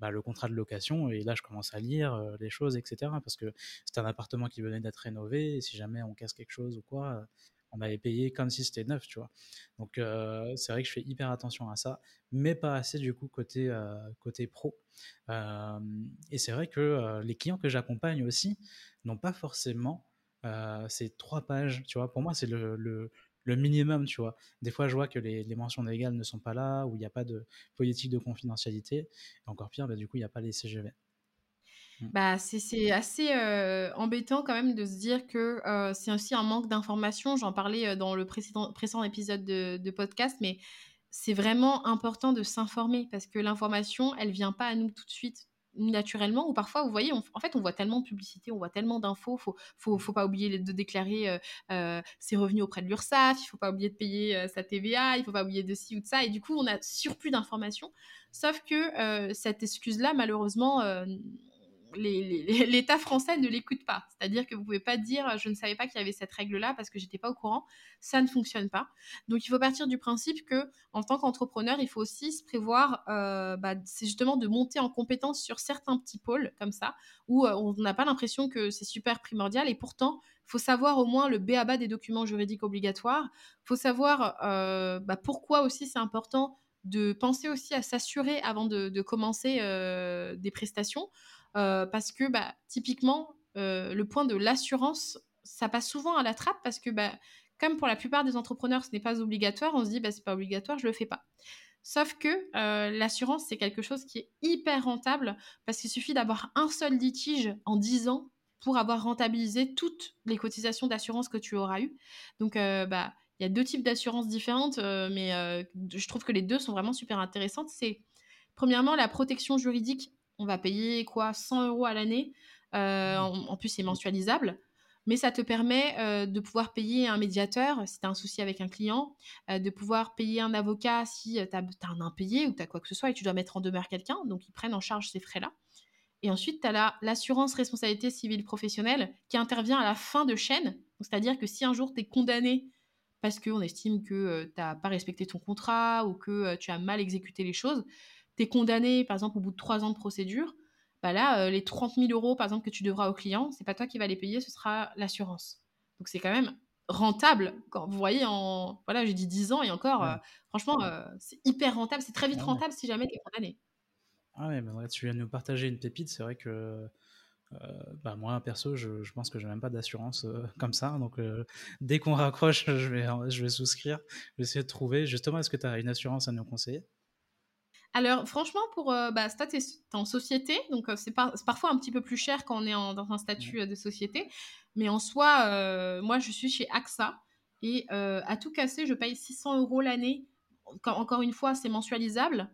bah, 0.03 0.11
le 0.11 0.21
contrat 0.21 0.49
de 0.49 0.55
location 0.55 1.09
et 1.09 1.23
là, 1.23 1.35
je 1.35 1.43
commence 1.43 1.73
à 1.73 1.79
lire 1.79 2.21
les 2.41 2.51
choses, 2.51 2.77
etc. 2.77 3.13
Parce 3.25 3.37
que 3.37 3.55
c'est 3.87 4.01
un 4.01 4.05
appartement 4.05 4.49
qui 4.49 4.61
venait 4.61 4.81
d'être 4.81 4.97
rénové 4.99 5.57
et 5.57 5.61
si 5.61 5.77
jamais 5.77 6.03
on 6.03 6.13
casse 6.13 6.33
quelque 6.33 6.51
chose 6.51 6.77
ou 6.77 6.83
quoi, 6.83 7.27
on 7.73 7.81
avait 7.81 7.99
payé 7.99 8.31
comme 8.31 8.51
si 8.51 8.65
c'était 8.65 8.85
neuf, 8.85 9.07
tu 9.07 9.19
vois. 9.19 9.31
Donc 9.79 9.99
euh, 9.99 10.55
c'est 10.57 10.73
vrai 10.73 10.83
que 10.83 10.89
je 10.89 10.93
fais 10.93 11.03
hyper 11.03 11.31
attention 11.31 11.71
à 11.71 11.77
ça, 11.77 12.01
mais 12.31 12.55
pas 12.55 12.75
assez 12.75 12.99
du 12.99 13.15
coup 13.15 13.29
côté, 13.29 13.69
euh, 13.69 13.97
côté 14.21 14.47
pro. 14.47 14.77
Euh, 15.31 15.81
et 16.31 16.39
c'est 16.39 16.53
vrai 16.53 16.67
que 16.67 17.21
les 17.25 17.35
clients 17.35 17.59
que 17.59 17.69
j'accompagne 17.69 18.23
aussi 18.23 18.59
n'ont 19.05 19.19
pas 19.19 19.33
forcément 19.33 20.07
ces 20.89 21.11
trois 21.11 21.47
pages, 21.47 21.85
tu 21.87 21.99
vois. 21.99 22.13
Pour 22.13 22.21
moi, 22.21 22.35
c'est 22.35 22.49
le, 22.49 23.11
minimum, 23.47 24.05
tu 24.05 24.21
vois. 24.21 24.37
Des 24.63 24.71
fois, 24.71 24.89
je 24.89 24.95
vois 24.95 25.09
que 25.09 25.19
les, 25.19 25.55
mentions 25.57 25.83
légales 25.83 26.15
ne 26.15 26.23
sont 26.23 26.39
pas 26.39 26.55
là, 26.55 26.85
ou 26.87 26.97
il 26.97 26.99
n'y 26.99 27.07
a 27.07 27.11
pas 27.11 27.25
de 27.25 27.47
politique 27.77 28.11
de 28.11 28.19
confidentialité. 28.19 28.97
Et 28.97 29.09
encore 29.47 29.71
pire, 29.71 29.89
bah, 29.89 29.97
du 29.97 30.09
coup, 30.09 30.17
il 30.17 30.21
n'y 30.21 30.25
a 30.25 30.29
pas 30.29 30.41
les 30.41 30.53
CGV. 30.53 30.91
Mmh. 32.01 32.09
Bah, 32.13 32.39
c'est 32.39 32.91
assez 32.91 33.33
embêtant 33.97 34.43
quand 34.43 34.55
même 34.55 34.75
de 34.75 34.85
se 34.85 34.99
dire 34.99 35.27
que 35.27 35.61
c'est 35.95 36.13
aussi 36.13 36.35
un 36.35 36.43
manque 36.43 36.69
d'information. 36.69 37.37
J'en 37.37 37.53
parlais 37.53 37.97
dans 37.97 38.15
le 38.15 38.27
précédent, 38.27 38.73
épisode 39.05 39.45
de, 39.45 39.91
podcast, 39.91 40.37
mais 40.41 40.59
c'est 41.11 41.35
vraiment 41.35 41.87
important 41.87 42.33
de 42.33 42.43
s'informer 42.43 43.09
parce 43.11 43.27
que 43.27 43.39
l'information, 43.39 44.15
elle 44.17 44.31
vient 44.31 44.53
pas 44.53 44.67
à 44.67 44.75
nous 44.75 44.91
tout 44.91 45.05
de 45.05 45.11
suite 45.11 45.49
naturellement 45.77 46.49
ou 46.49 46.53
parfois 46.53 46.83
vous 46.83 46.91
voyez 46.91 47.13
en 47.13 47.41
fait 47.41 47.57
on 47.57 47.61
voit 47.61 47.73
tellement 47.73 48.01
de 48.01 48.07
publicité 48.07 48.53
on 48.53 48.59
voit 48.59 48.69
tellement 48.69 49.01
d'infos 49.01 49.37
faut, 49.37 49.57
faut 49.79 49.99
faut 49.99 50.13
pas 50.13 50.27
oublier 50.27 50.59
de 50.59 50.73
déclarer 50.73 51.41
ses 52.19 52.37
revenus 52.37 52.63
auprès 52.63 52.83
de 52.83 52.89
l'URSSAF 52.89 53.39
il 53.43 53.47
faut 53.47 53.57
pas 53.57 53.71
oublier 53.71 53.91
de 53.91 53.95
payer 53.95 54.49
sa 54.49 54.63
TVA 54.63 55.17
il 55.17 55.25
faut 55.25 55.33
pas 55.33 55.45
oublier 55.45 55.63
de 55.63 55.75
ci 55.75 55.97
ou 55.97 56.01
de 56.01 56.07
ça 56.07 56.25
et 56.25 56.29
du 56.29 56.41
coup 56.41 56.55
on 56.57 56.67
a 56.67 56.81
surplus 56.83 57.31
d'informations. 57.31 57.93
Sauf 58.33 58.63
que 58.65 59.33
cette 59.35 59.63
excuse 59.63 59.99
là 59.99 60.13
malheureusement 60.15 60.83
l'État 61.97 62.99
français 62.99 63.37
ne 63.37 63.49
l'écoute 63.49 63.85
pas. 63.85 64.05
C'est-à-dire 64.09 64.47
que 64.47 64.55
vous 64.55 64.65
pouvez 64.65 64.81
pas 64.81 64.97
dire 64.97 65.39
je 65.39 65.49
ne 65.49 65.55
savais 65.55 65.75
pas 65.75 65.87
qu'il 65.87 65.99
y 65.99 66.03
avait 66.03 66.13
cette 66.13 66.33
règle-là 66.33 66.75
parce 66.75 66.91
que 66.91 66.99
j'étais 66.99 67.19
pas 67.19 67.31
au 67.31 67.35
courant. 67.35 67.65
Ça 68.01 68.21
ne 68.23 68.27
fonctionne 68.27 68.69
pas. 68.69 68.89
Donc 69.29 69.45
il 69.45 69.49
faut 69.49 69.59
partir 69.59 69.87
du 69.87 69.99
principe 69.99 70.45
que 70.45 70.71
en 70.93 71.03
tant 71.03 71.19
qu'entrepreneur, 71.19 71.79
il 71.81 71.89
faut 71.89 72.01
aussi 72.01 72.33
se 72.33 72.45
prévoir. 72.45 73.05
Euh, 73.09 73.57
bah, 73.57 73.75
c'est 73.85 74.07
justement 74.07 74.37
de 74.37 74.47
monter 74.47 74.79
en 74.79 74.89
compétence 74.89 75.43
sur 75.43 75.59
certains 75.59 75.99
petits 75.99 76.19
pôles 76.19 76.53
comme 76.59 76.73
ça 76.73 76.95
où 77.29 77.47
euh, 77.47 77.55
on 77.55 77.75
n'a 77.75 77.95
pas 77.95 78.05
l'impression 78.05 78.49
que 78.49 78.71
c'est 78.71 78.85
super 78.85 79.21
primordial 79.21 79.69
et 79.69 79.75
pourtant 79.75 80.21
faut 80.47 80.59
savoir 80.59 80.99
au 80.99 81.07
moins 81.07 81.29
le 81.29 81.39
B.A.B.A. 81.39 81.79
des 81.79 81.89
documents 81.89 82.27
juridiques 82.27 82.63
obligatoires. 82.63 83.31
faut 83.65 83.77
savoir 83.77 84.37
euh, 84.43 84.99
bah, 85.01 85.17
pourquoi 85.17 85.63
aussi 85.63 85.87
c'est 85.87 85.99
important 85.99 86.59
de 86.85 87.13
penser 87.13 87.49
aussi 87.49 87.75
à 87.75 87.83
s'assurer 87.83 88.41
avant 88.41 88.67
de 88.67 89.01
commencer 89.03 89.59
des 90.37 90.51
prestations. 90.51 91.09
Euh, 91.57 91.87
parce 91.87 92.13
que 92.13 92.31
bah, 92.31 92.55
typiquement, 92.69 93.35
euh, 93.57 93.95
le 93.95 94.07
point 94.07 94.25
de 94.25 94.37
l'assurance, 94.37 95.19
ça 95.45 95.69
passe 95.69 95.89
souvent 95.89 96.17
à 96.17 96.23
la 96.23 96.35
trappe 96.35 96.57
parce 96.65 96.79
que 96.79 96.91
bah, 96.91 97.13
comme 97.59 97.77
pour 97.77 97.87
la 97.87 97.97
plupart 97.97 98.25
des 98.25 98.37
entrepreneurs, 98.37 98.85
ce 98.85 98.91
n'est 98.93 99.01
pas 99.01 99.21
obligatoire, 99.21 99.75
on 99.75 99.85
se 99.85 99.91
dit 99.91 100.01
bah, 100.01 100.11
c'est 100.11 100.25
pas 100.25 100.35
obligatoire, 100.35 100.79
je 100.79 100.87
le 100.87 100.93
fais 100.93 101.07
pas. 101.07 101.25
Sauf 101.83 102.15
que 102.15 102.29
euh, 102.57 102.91
l'assurance, 102.91 103.47
c'est 103.49 103.57
quelque 103.57 103.83
chose 103.83 104.05
qui 104.05 104.19
est 104.19 104.31
hyper 104.41 104.85
rentable 104.85 105.37
parce 105.67 105.81
qu'il 105.81 105.91
suffit 105.91 106.15
d'avoir 106.15 106.53
un 106.55 106.69
seul 106.69 106.97
litige 106.97 107.55
en 107.65 107.77
10 107.77 108.09
ans 108.09 108.31
pour 108.61 108.79
avoir 108.79 109.03
rentabilisé 109.03 109.75
toutes 109.75 110.15
les 110.25 110.37
cotisations 110.37 110.87
d'assurance 110.87 111.29
que 111.29 111.39
tu 111.39 111.57
auras 111.57 111.81
eues. 111.81 111.97
Donc, 112.39 112.55
bah, 112.55 113.13
il 113.41 113.43
y 113.43 113.47
a 113.47 113.49
deux 113.49 113.65
types 113.65 113.83
d'assurances 113.83 114.29
différentes, 114.29 114.79
mais 114.79 115.67
je 115.75 116.07
trouve 116.07 116.23
que 116.23 116.31
les 116.31 116.43
deux 116.43 116.61
sont 116.61 116.71
vraiment 116.71 116.93
super 116.93 117.19
intéressantes. 117.19 117.71
C'est 117.71 118.01
premièrement 118.55 118.95
la 118.95 119.09
protection 119.09 119.59
juridique 119.59 120.13
on 120.39 120.47
va 120.47 120.59
payer 120.59 121.05
quoi 121.05 121.33
100 121.33 121.69
euros 121.69 121.87
à 121.87 121.95
l'année. 121.95 122.33
Euh, 122.75 123.19
mmh. 123.19 123.49
en, 123.49 123.57
plus, 123.57 123.69
c'est 123.69 123.83
mensualisable. 123.83 124.59
Mais 125.07 125.17
ça 125.17 125.33
te 125.33 125.43
permet 125.43 125.97
euh, 125.99 126.27
de 126.27 126.39
pouvoir 126.39 126.73
payer 126.73 127.09
un 127.09 127.17
médiateur 127.17 127.83
si 127.89 127.99
tu 127.99 128.07
as 128.07 128.11
un 128.11 128.15
souci 128.15 128.41
avec 128.41 128.61
un 128.61 128.69
client, 128.69 129.17
euh, 129.51 129.59
de 129.59 129.69
pouvoir 129.69 130.15
payer 130.15 130.41
un 130.41 130.55
avocat 130.55 131.05
si 131.07 131.35
tu 131.35 131.57
as, 131.57 131.65
un 131.89 132.01
impayé 132.01 132.47
ou 132.47 132.53
tu 132.53 132.63
as 132.63 132.67
quoi 132.69 132.81
que 132.81 132.87
ce 132.87 132.95
soit 132.95 133.11
et 133.11 133.15
tu 133.15 133.25
dois 133.25 133.33
mettre 133.33 133.57
en 133.57 133.61
demeure 133.61 133.89
quelqu'un. 133.89 134.19
Donc, 134.27 134.47
ils 134.49 134.53
prennent 134.53 134.75
en 134.75 134.81
charge 134.81 135.11
ces 135.11 135.19
frais-là. 135.19 135.53
Et 136.23 136.31
ensuite, 136.31 136.63
tu 136.63 136.69
as 136.69 136.95
l'assurance 137.03 137.55
responsabilité 137.55 138.11
civile 138.11 138.45
professionnelle 138.45 139.13
qui 139.29 139.37
intervient 139.37 139.79
à 139.79 139.85
la 139.85 139.97
fin 139.97 140.25
de 140.25 140.37
chaîne. 140.37 140.79
C'est-à-dire 141.01 141.37
que 141.37 141.49
si 141.49 141.65
un 141.65 141.73
jour 141.73 141.93
tu 141.93 142.03
es 142.03 142.05
condamné 142.05 142.69
parce 143.21 143.41
qu'on 143.41 143.61
estime 143.61 144.05
que 144.05 144.45
tu 144.45 144.53
n'as 144.57 144.77
pas 144.77 144.89
respecté 144.89 145.27
ton 145.27 145.41
contrat 145.41 146.07
ou 146.07 146.15
que 146.15 146.55
tu 146.57 146.71
as 146.71 146.79
mal 146.79 147.01
exécuté 147.01 147.43
les 147.43 147.53
choses, 147.53 147.85
tu 148.37 148.45
es 148.45 148.49
condamné, 148.49 149.05
par 149.05 149.15
exemple, 149.15 149.39
au 149.39 149.41
bout 149.41 149.51
de 149.51 149.57
trois 149.57 149.85
ans 149.85 149.91
de 149.91 149.97
procédure, 149.97 150.55
bah 151.03 151.13
là, 151.13 151.51
les 151.51 151.65
30 151.65 151.95
000 151.97 152.13
euros, 152.13 152.37
par 152.37 152.45
exemple, 152.47 152.65
que 152.65 152.71
tu 152.71 152.83
devras 152.85 153.09
au 153.09 153.13
client, 153.13 153.51
c'est 153.51 153.65
pas 153.65 153.75
toi 153.75 153.87
qui 153.87 153.99
vas 153.99 154.07
les 154.07 154.17
payer, 154.17 154.41
ce 154.41 154.51
sera 154.51 154.93
l'assurance. 154.97 155.63
Donc 155.99 156.09
c'est 156.09 156.21
quand 156.21 156.33
même 156.33 156.57
rentable. 156.89 157.55
Quand 157.71 157.87
vous 157.89 157.99
voyez, 157.99 158.25
en 158.25 158.83
voilà, 158.87 159.05
j'ai 159.05 159.15
dit 159.15 159.27
10 159.27 159.53
ans 159.53 159.63
et 159.63 159.71
encore, 159.71 160.07
franchement, 160.51 160.79
c'est 161.19 161.41
hyper 161.45 161.75
rentable. 161.75 162.03
C'est 162.03 162.13
très 162.13 162.29
vite 162.29 162.43
rentable 162.43 162.73
si 162.73 162.87
jamais 162.87 163.07
tu 163.07 163.15
es 163.15 163.19
condamné. 163.25 163.59
Ah 164.35 164.49
ouais, 164.49 164.89
tu 164.89 165.07
viens 165.07 165.15
de 165.15 165.21
nous 165.21 165.29
partager 165.29 165.69
une 165.69 165.79
pépite. 165.79 166.09
C'est 166.09 166.23
vrai 166.23 166.37
que 166.37 166.89
bah 168.03 168.17
moi, 168.17 168.41
perso, 168.41 168.77
je, 168.77 169.03
je 169.03 169.13
pense 169.13 169.29
que 169.29 169.39
j'ai 169.39 169.47
même 169.47 169.61
pas 169.61 169.71
d'assurance 169.71 170.27
comme 170.59 170.73
ça. 170.73 170.97
Donc, 170.99 171.21
dès 171.81 171.99
qu'on 171.99 172.15
raccroche, 172.15 172.65
je 172.67 172.89
vais, 172.89 173.07
je 173.29 173.43
vais 173.43 173.51
souscrire. 173.51 173.99
Je 174.09 174.15
vais 174.39 174.43
essayer 174.45 174.63
de 174.63 174.69
trouver. 174.69 175.07
Justement, 175.07 175.39
est-ce 175.39 175.51
que 175.51 175.57
tu 175.57 175.67
as 175.67 175.79
une 175.79 175.89
assurance 175.89 176.29
à 176.29 176.33
nous 176.33 176.45
conseiller? 176.45 176.85
Alors, 177.95 178.27
franchement, 178.27 178.61
pour 178.75 178.93
euh, 178.93 179.11
bah, 179.11 179.29
tu 179.29 179.57
es 179.57 179.61
en 179.93 180.05
société, 180.05 180.59
donc 180.71 180.87
c'est 180.97 181.15
parfois 181.15 181.71
un 181.71 181.79
petit 181.79 181.91
peu 181.91 182.01
plus 182.01 182.17
cher 182.17 182.45
quand 182.45 182.57
on 182.57 182.67
est 182.67 182.73
dans 182.73 183.13
un 183.13 183.19
statut 183.19 183.67
de 183.67 183.75
société. 183.75 184.31
Mais 184.77 184.89
en 184.89 184.99
soi, 184.99 186.01
moi, 186.01 186.19
je 186.19 186.31
suis 186.33 186.49
chez 186.49 186.67
AXA 186.71 187.21
et 187.61 187.87
à 187.91 188.37
tout 188.39 188.51
casser, 188.51 188.87
je 188.87 188.95
paye 188.95 189.15
600 189.15 189.59
euros 189.59 189.83
l'année. 189.83 190.27
Encore 190.87 191.21
une 191.21 191.35
fois, 191.35 191.55
c'est 191.55 191.69
mensualisable. 191.69 192.49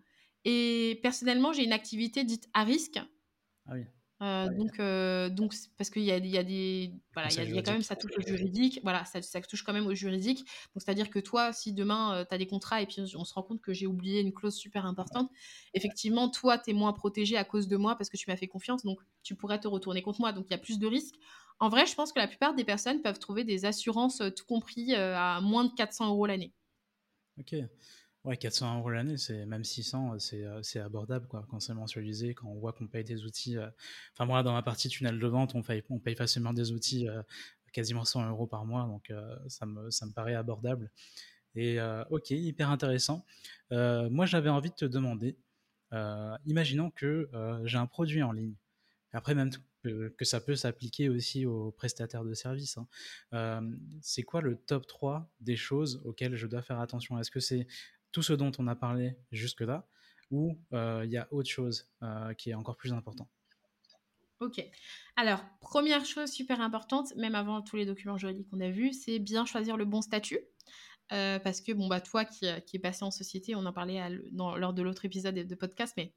Et 0.45 0.99
personnellement, 1.03 1.53
j'ai 1.53 1.65
une 1.65 1.73
activité 1.73 2.25
dite 2.25 2.49
à 2.55 2.65
risque. 2.65 2.99
Ah 3.67 3.75
oui. 3.75 3.85
Euh, 4.21 4.49
donc, 4.49 4.81
euh, 4.81 5.29
donc 5.29 5.55
parce 5.77 5.91
qu'il 5.91 6.03
y 6.03 6.11
a, 6.11 6.19
y 6.19 6.39
a 6.39 6.43
des, 6.43 6.93
voilà, 7.13 7.29
il 7.31 7.55
y, 7.55 7.59
a 7.59 7.63
quand 7.63 7.73
même 7.73 7.83
ça 7.83 7.95
touche 7.95 8.11
au 8.19 8.21
juridique, 8.21 8.81
voilà, 8.83 9.05
ça, 9.05 9.23
ça, 9.23 9.41
touche 9.41 9.63
quand 9.63 9.73
même 9.73 9.87
au 9.87 9.95
juridique. 9.95 10.39
Donc, 10.39 10.83
c'est-à-dire 10.83 11.09
que 11.09 11.21
toi, 11.21 11.53
si 11.53 11.73
demain 11.73 12.17
euh, 12.17 12.25
tu 12.29 12.35
as 12.35 12.39
des 12.39 12.49
contrats 12.49 12.83
et 12.83 12.87
puis 12.87 12.97
on 13.15 13.25
se 13.25 13.35
rend 13.35 13.45
compte 13.45 13.61
que 13.61 13.73
j'ai 13.73 13.87
oublié 13.87 14.21
une 14.21 14.33
clause 14.33 14.57
super 14.57 14.87
importante, 14.87 15.31
effectivement, 15.73 16.29
toi, 16.29 16.59
tu 16.59 16.71
es 16.71 16.73
moins 16.73 16.93
protégé 16.93 17.37
à 17.37 17.45
cause 17.45 17.69
de 17.69 17.77
moi 17.77 17.97
parce 17.97 18.11
que 18.11 18.17
tu 18.17 18.29
m'as 18.29 18.37
fait 18.37 18.49
confiance, 18.49 18.83
donc 18.83 18.99
tu 19.23 19.37
pourrais 19.37 19.61
te 19.61 19.69
retourner 19.69 20.03
contre 20.03 20.21
moi. 20.21 20.33
Donc, 20.33 20.47
il 20.49 20.51
y 20.51 20.57
a 20.57 20.59
plus 20.59 20.81
de 20.81 20.87
risques. 20.89 21.17
En 21.61 21.69
vrai, 21.69 21.87
je 21.87 21.95
pense 21.95 22.13
que 22.13 22.19
la 22.19 22.27
plupart 22.27 22.55
des 22.55 22.65
personnes 22.65 23.03
peuvent 23.03 23.19
trouver 23.19 23.45
des 23.45 23.67
assurances, 23.67 24.23
tout 24.37 24.45
compris, 24.47 24.95
à 24.95 25.41
moins 25.41 25.65
de 25.65 25.73
400 25.75 26.09
euros 26.09 26.27
l'année. 26.27 26.53
Ok. 27.39 27.55
Ouais, 28.29 28.37
400 28.37 28.81
euros 28.81 28.91
l'année, 28.91 29.17
c'est 29.17 29.47
même 29.47 29.65
600, 29.65 30.13
euh, 30.13 30.19
c'est, 30.19 30.45
euh, 30.45 30.63
c'est 30.63 30.81
abordable 30.81 31.27
quoi, 31.29 31.47
quand 31.49 31.61
c'est 31.61 31.73
mensualisé, 31.73 32.35
quand 32.35 32.47
on 32.47 32.59
voit 32.59 32.75
qu'on 32.75 32.87
paye 32.87 33.03
des 33.03 33.25
outils. 33.25 33.57
Euh, 33.57 33.71
enfin, 34.13 34.27
moi, 34.27 34.43
dans 34.43 34.53
ma 34.53 34.61
partie 34.61 34.91
tunnel 34.91 35.19
de 35.19 35.27
vente, 35.27 35.55
on 35.55 35.63
paye, 35.63 35.83
on 35.89 35.99
paye 35.99 36.15
facilement 36.15 36.53
des 36.53 36.71
outils 36.71 37.09
quasiment 37.73 38.05
100 38.05 38.29
euros 38.29 38.47
par 38.47 38.67
mois, 38.67 38.83
donc 38.83 39.11
ça, 39.47 39.65
me, 39.65 39.91
ça 39.91 40.05
me 40.05 40.13
paraît 40.13 40.35
abordable. 40.35 40.91
Et 41.55 41.79
ok, 42.11 42.31
hyper 42.31 42.69
intéressant. 42.71 43.25
moi, 43.71 44.27
j'avais 44.27 44.51
envie 44.51 44.71
de 44.71 44.75
te 44.75 44.85
demander, 44.85 45.39
imaginons 46.45 46.91
que 46.91 47.31
j'ai 47.65 47.79
un 47.79 47.87
produit 47.87 48.23
en 48.23 48.33
ligne. 48.33 48.55
Après, 49.13 49.35
même 49.35 49.51
que, 49.83 50.25
ça 50.25 50.41
peut 50.41 50.55
s'appliquer 50.55 51.09
aussi 51.09 51.47
aux 51.47 51.71
prestataires 51.71 52.25
de 52.25 52.35
services. 52.35 52.79
Hein. 53.33 53.71
c'est 54.03 54.23
quoi 54.23 54.43
le 54.43 54.57
top 54.57 54.87
3 54.87 55.31
des 55.41 55.57
choses 55.57 56.03
auxquelles 56.05 56.37
je 56.37 56.47
dois 56.47 56.63
faire 56.63 56.81
attention? 56.81 57.19
Est-ce 57.19 57.31
que 57.31 57.41
c'est 57.41 57.67
tout 58.13 58.23
ce 58.23 58.33
dont 58.33 58.53
on 58.59 58.67
a 58.67 58.75
parlé 58.75 59.17
jusque-là, 59.33 59.87
ou 60.31 60.59
euh, 60.73 61.03
il 61.05 61.11
y 61.11 61.17
a 61.17 61.29
autre 61.31 61.49
chose 61.49 61.91
euh, 62.03 62.35
qui 62.35 62.51
est 62.51 62.55
encore 62.55 62.77
plus 62.77 62.93
important 62.93 63.29
Ok. 64.41 64.63
Alors, 65.17 65.43
première 65.61 66.05
chose 66.05 66.31
super 66.31 66.61
importante, 66.61 67.13
même 67.17 67.35
avant 67.35 67.61
tous 67.61 67.75
les 67.75 67.87
documents 67.87 68.17
juridiques 68.17 68.49
qu'on 68.49 68.61
a 68.61 68.71
vus, 68.71 68.93
c'est 68.93 69.19
bien 69.19 69.45
choisir 69.45 69.77
le 69.77 69.85
bon 69.85 70.01
statut. 70.01 70.39
Euh, 71.11 71.41
parce 71.41 71.61
que, 71.61 71.73
bon, 71.73 71.89
bah, 71.89 72.01
toi 72.01 72.25
qui, 72.25 72.47
qui 72.67 72.77
es 72.77 72.79
passé 72.79 73.05
en 73.05 73.11
société, 73.11 73.57
on 73.57 73.67
en 73.67 73.73
parlait 73.73 74.01
lors 74.33 74.75
de 74.75 74.83
l'autre 74.83 75.05
épisode 75.05 75.35
de 75.35 75.55
podcast, 75.57 75.95
mais 75.97 76.15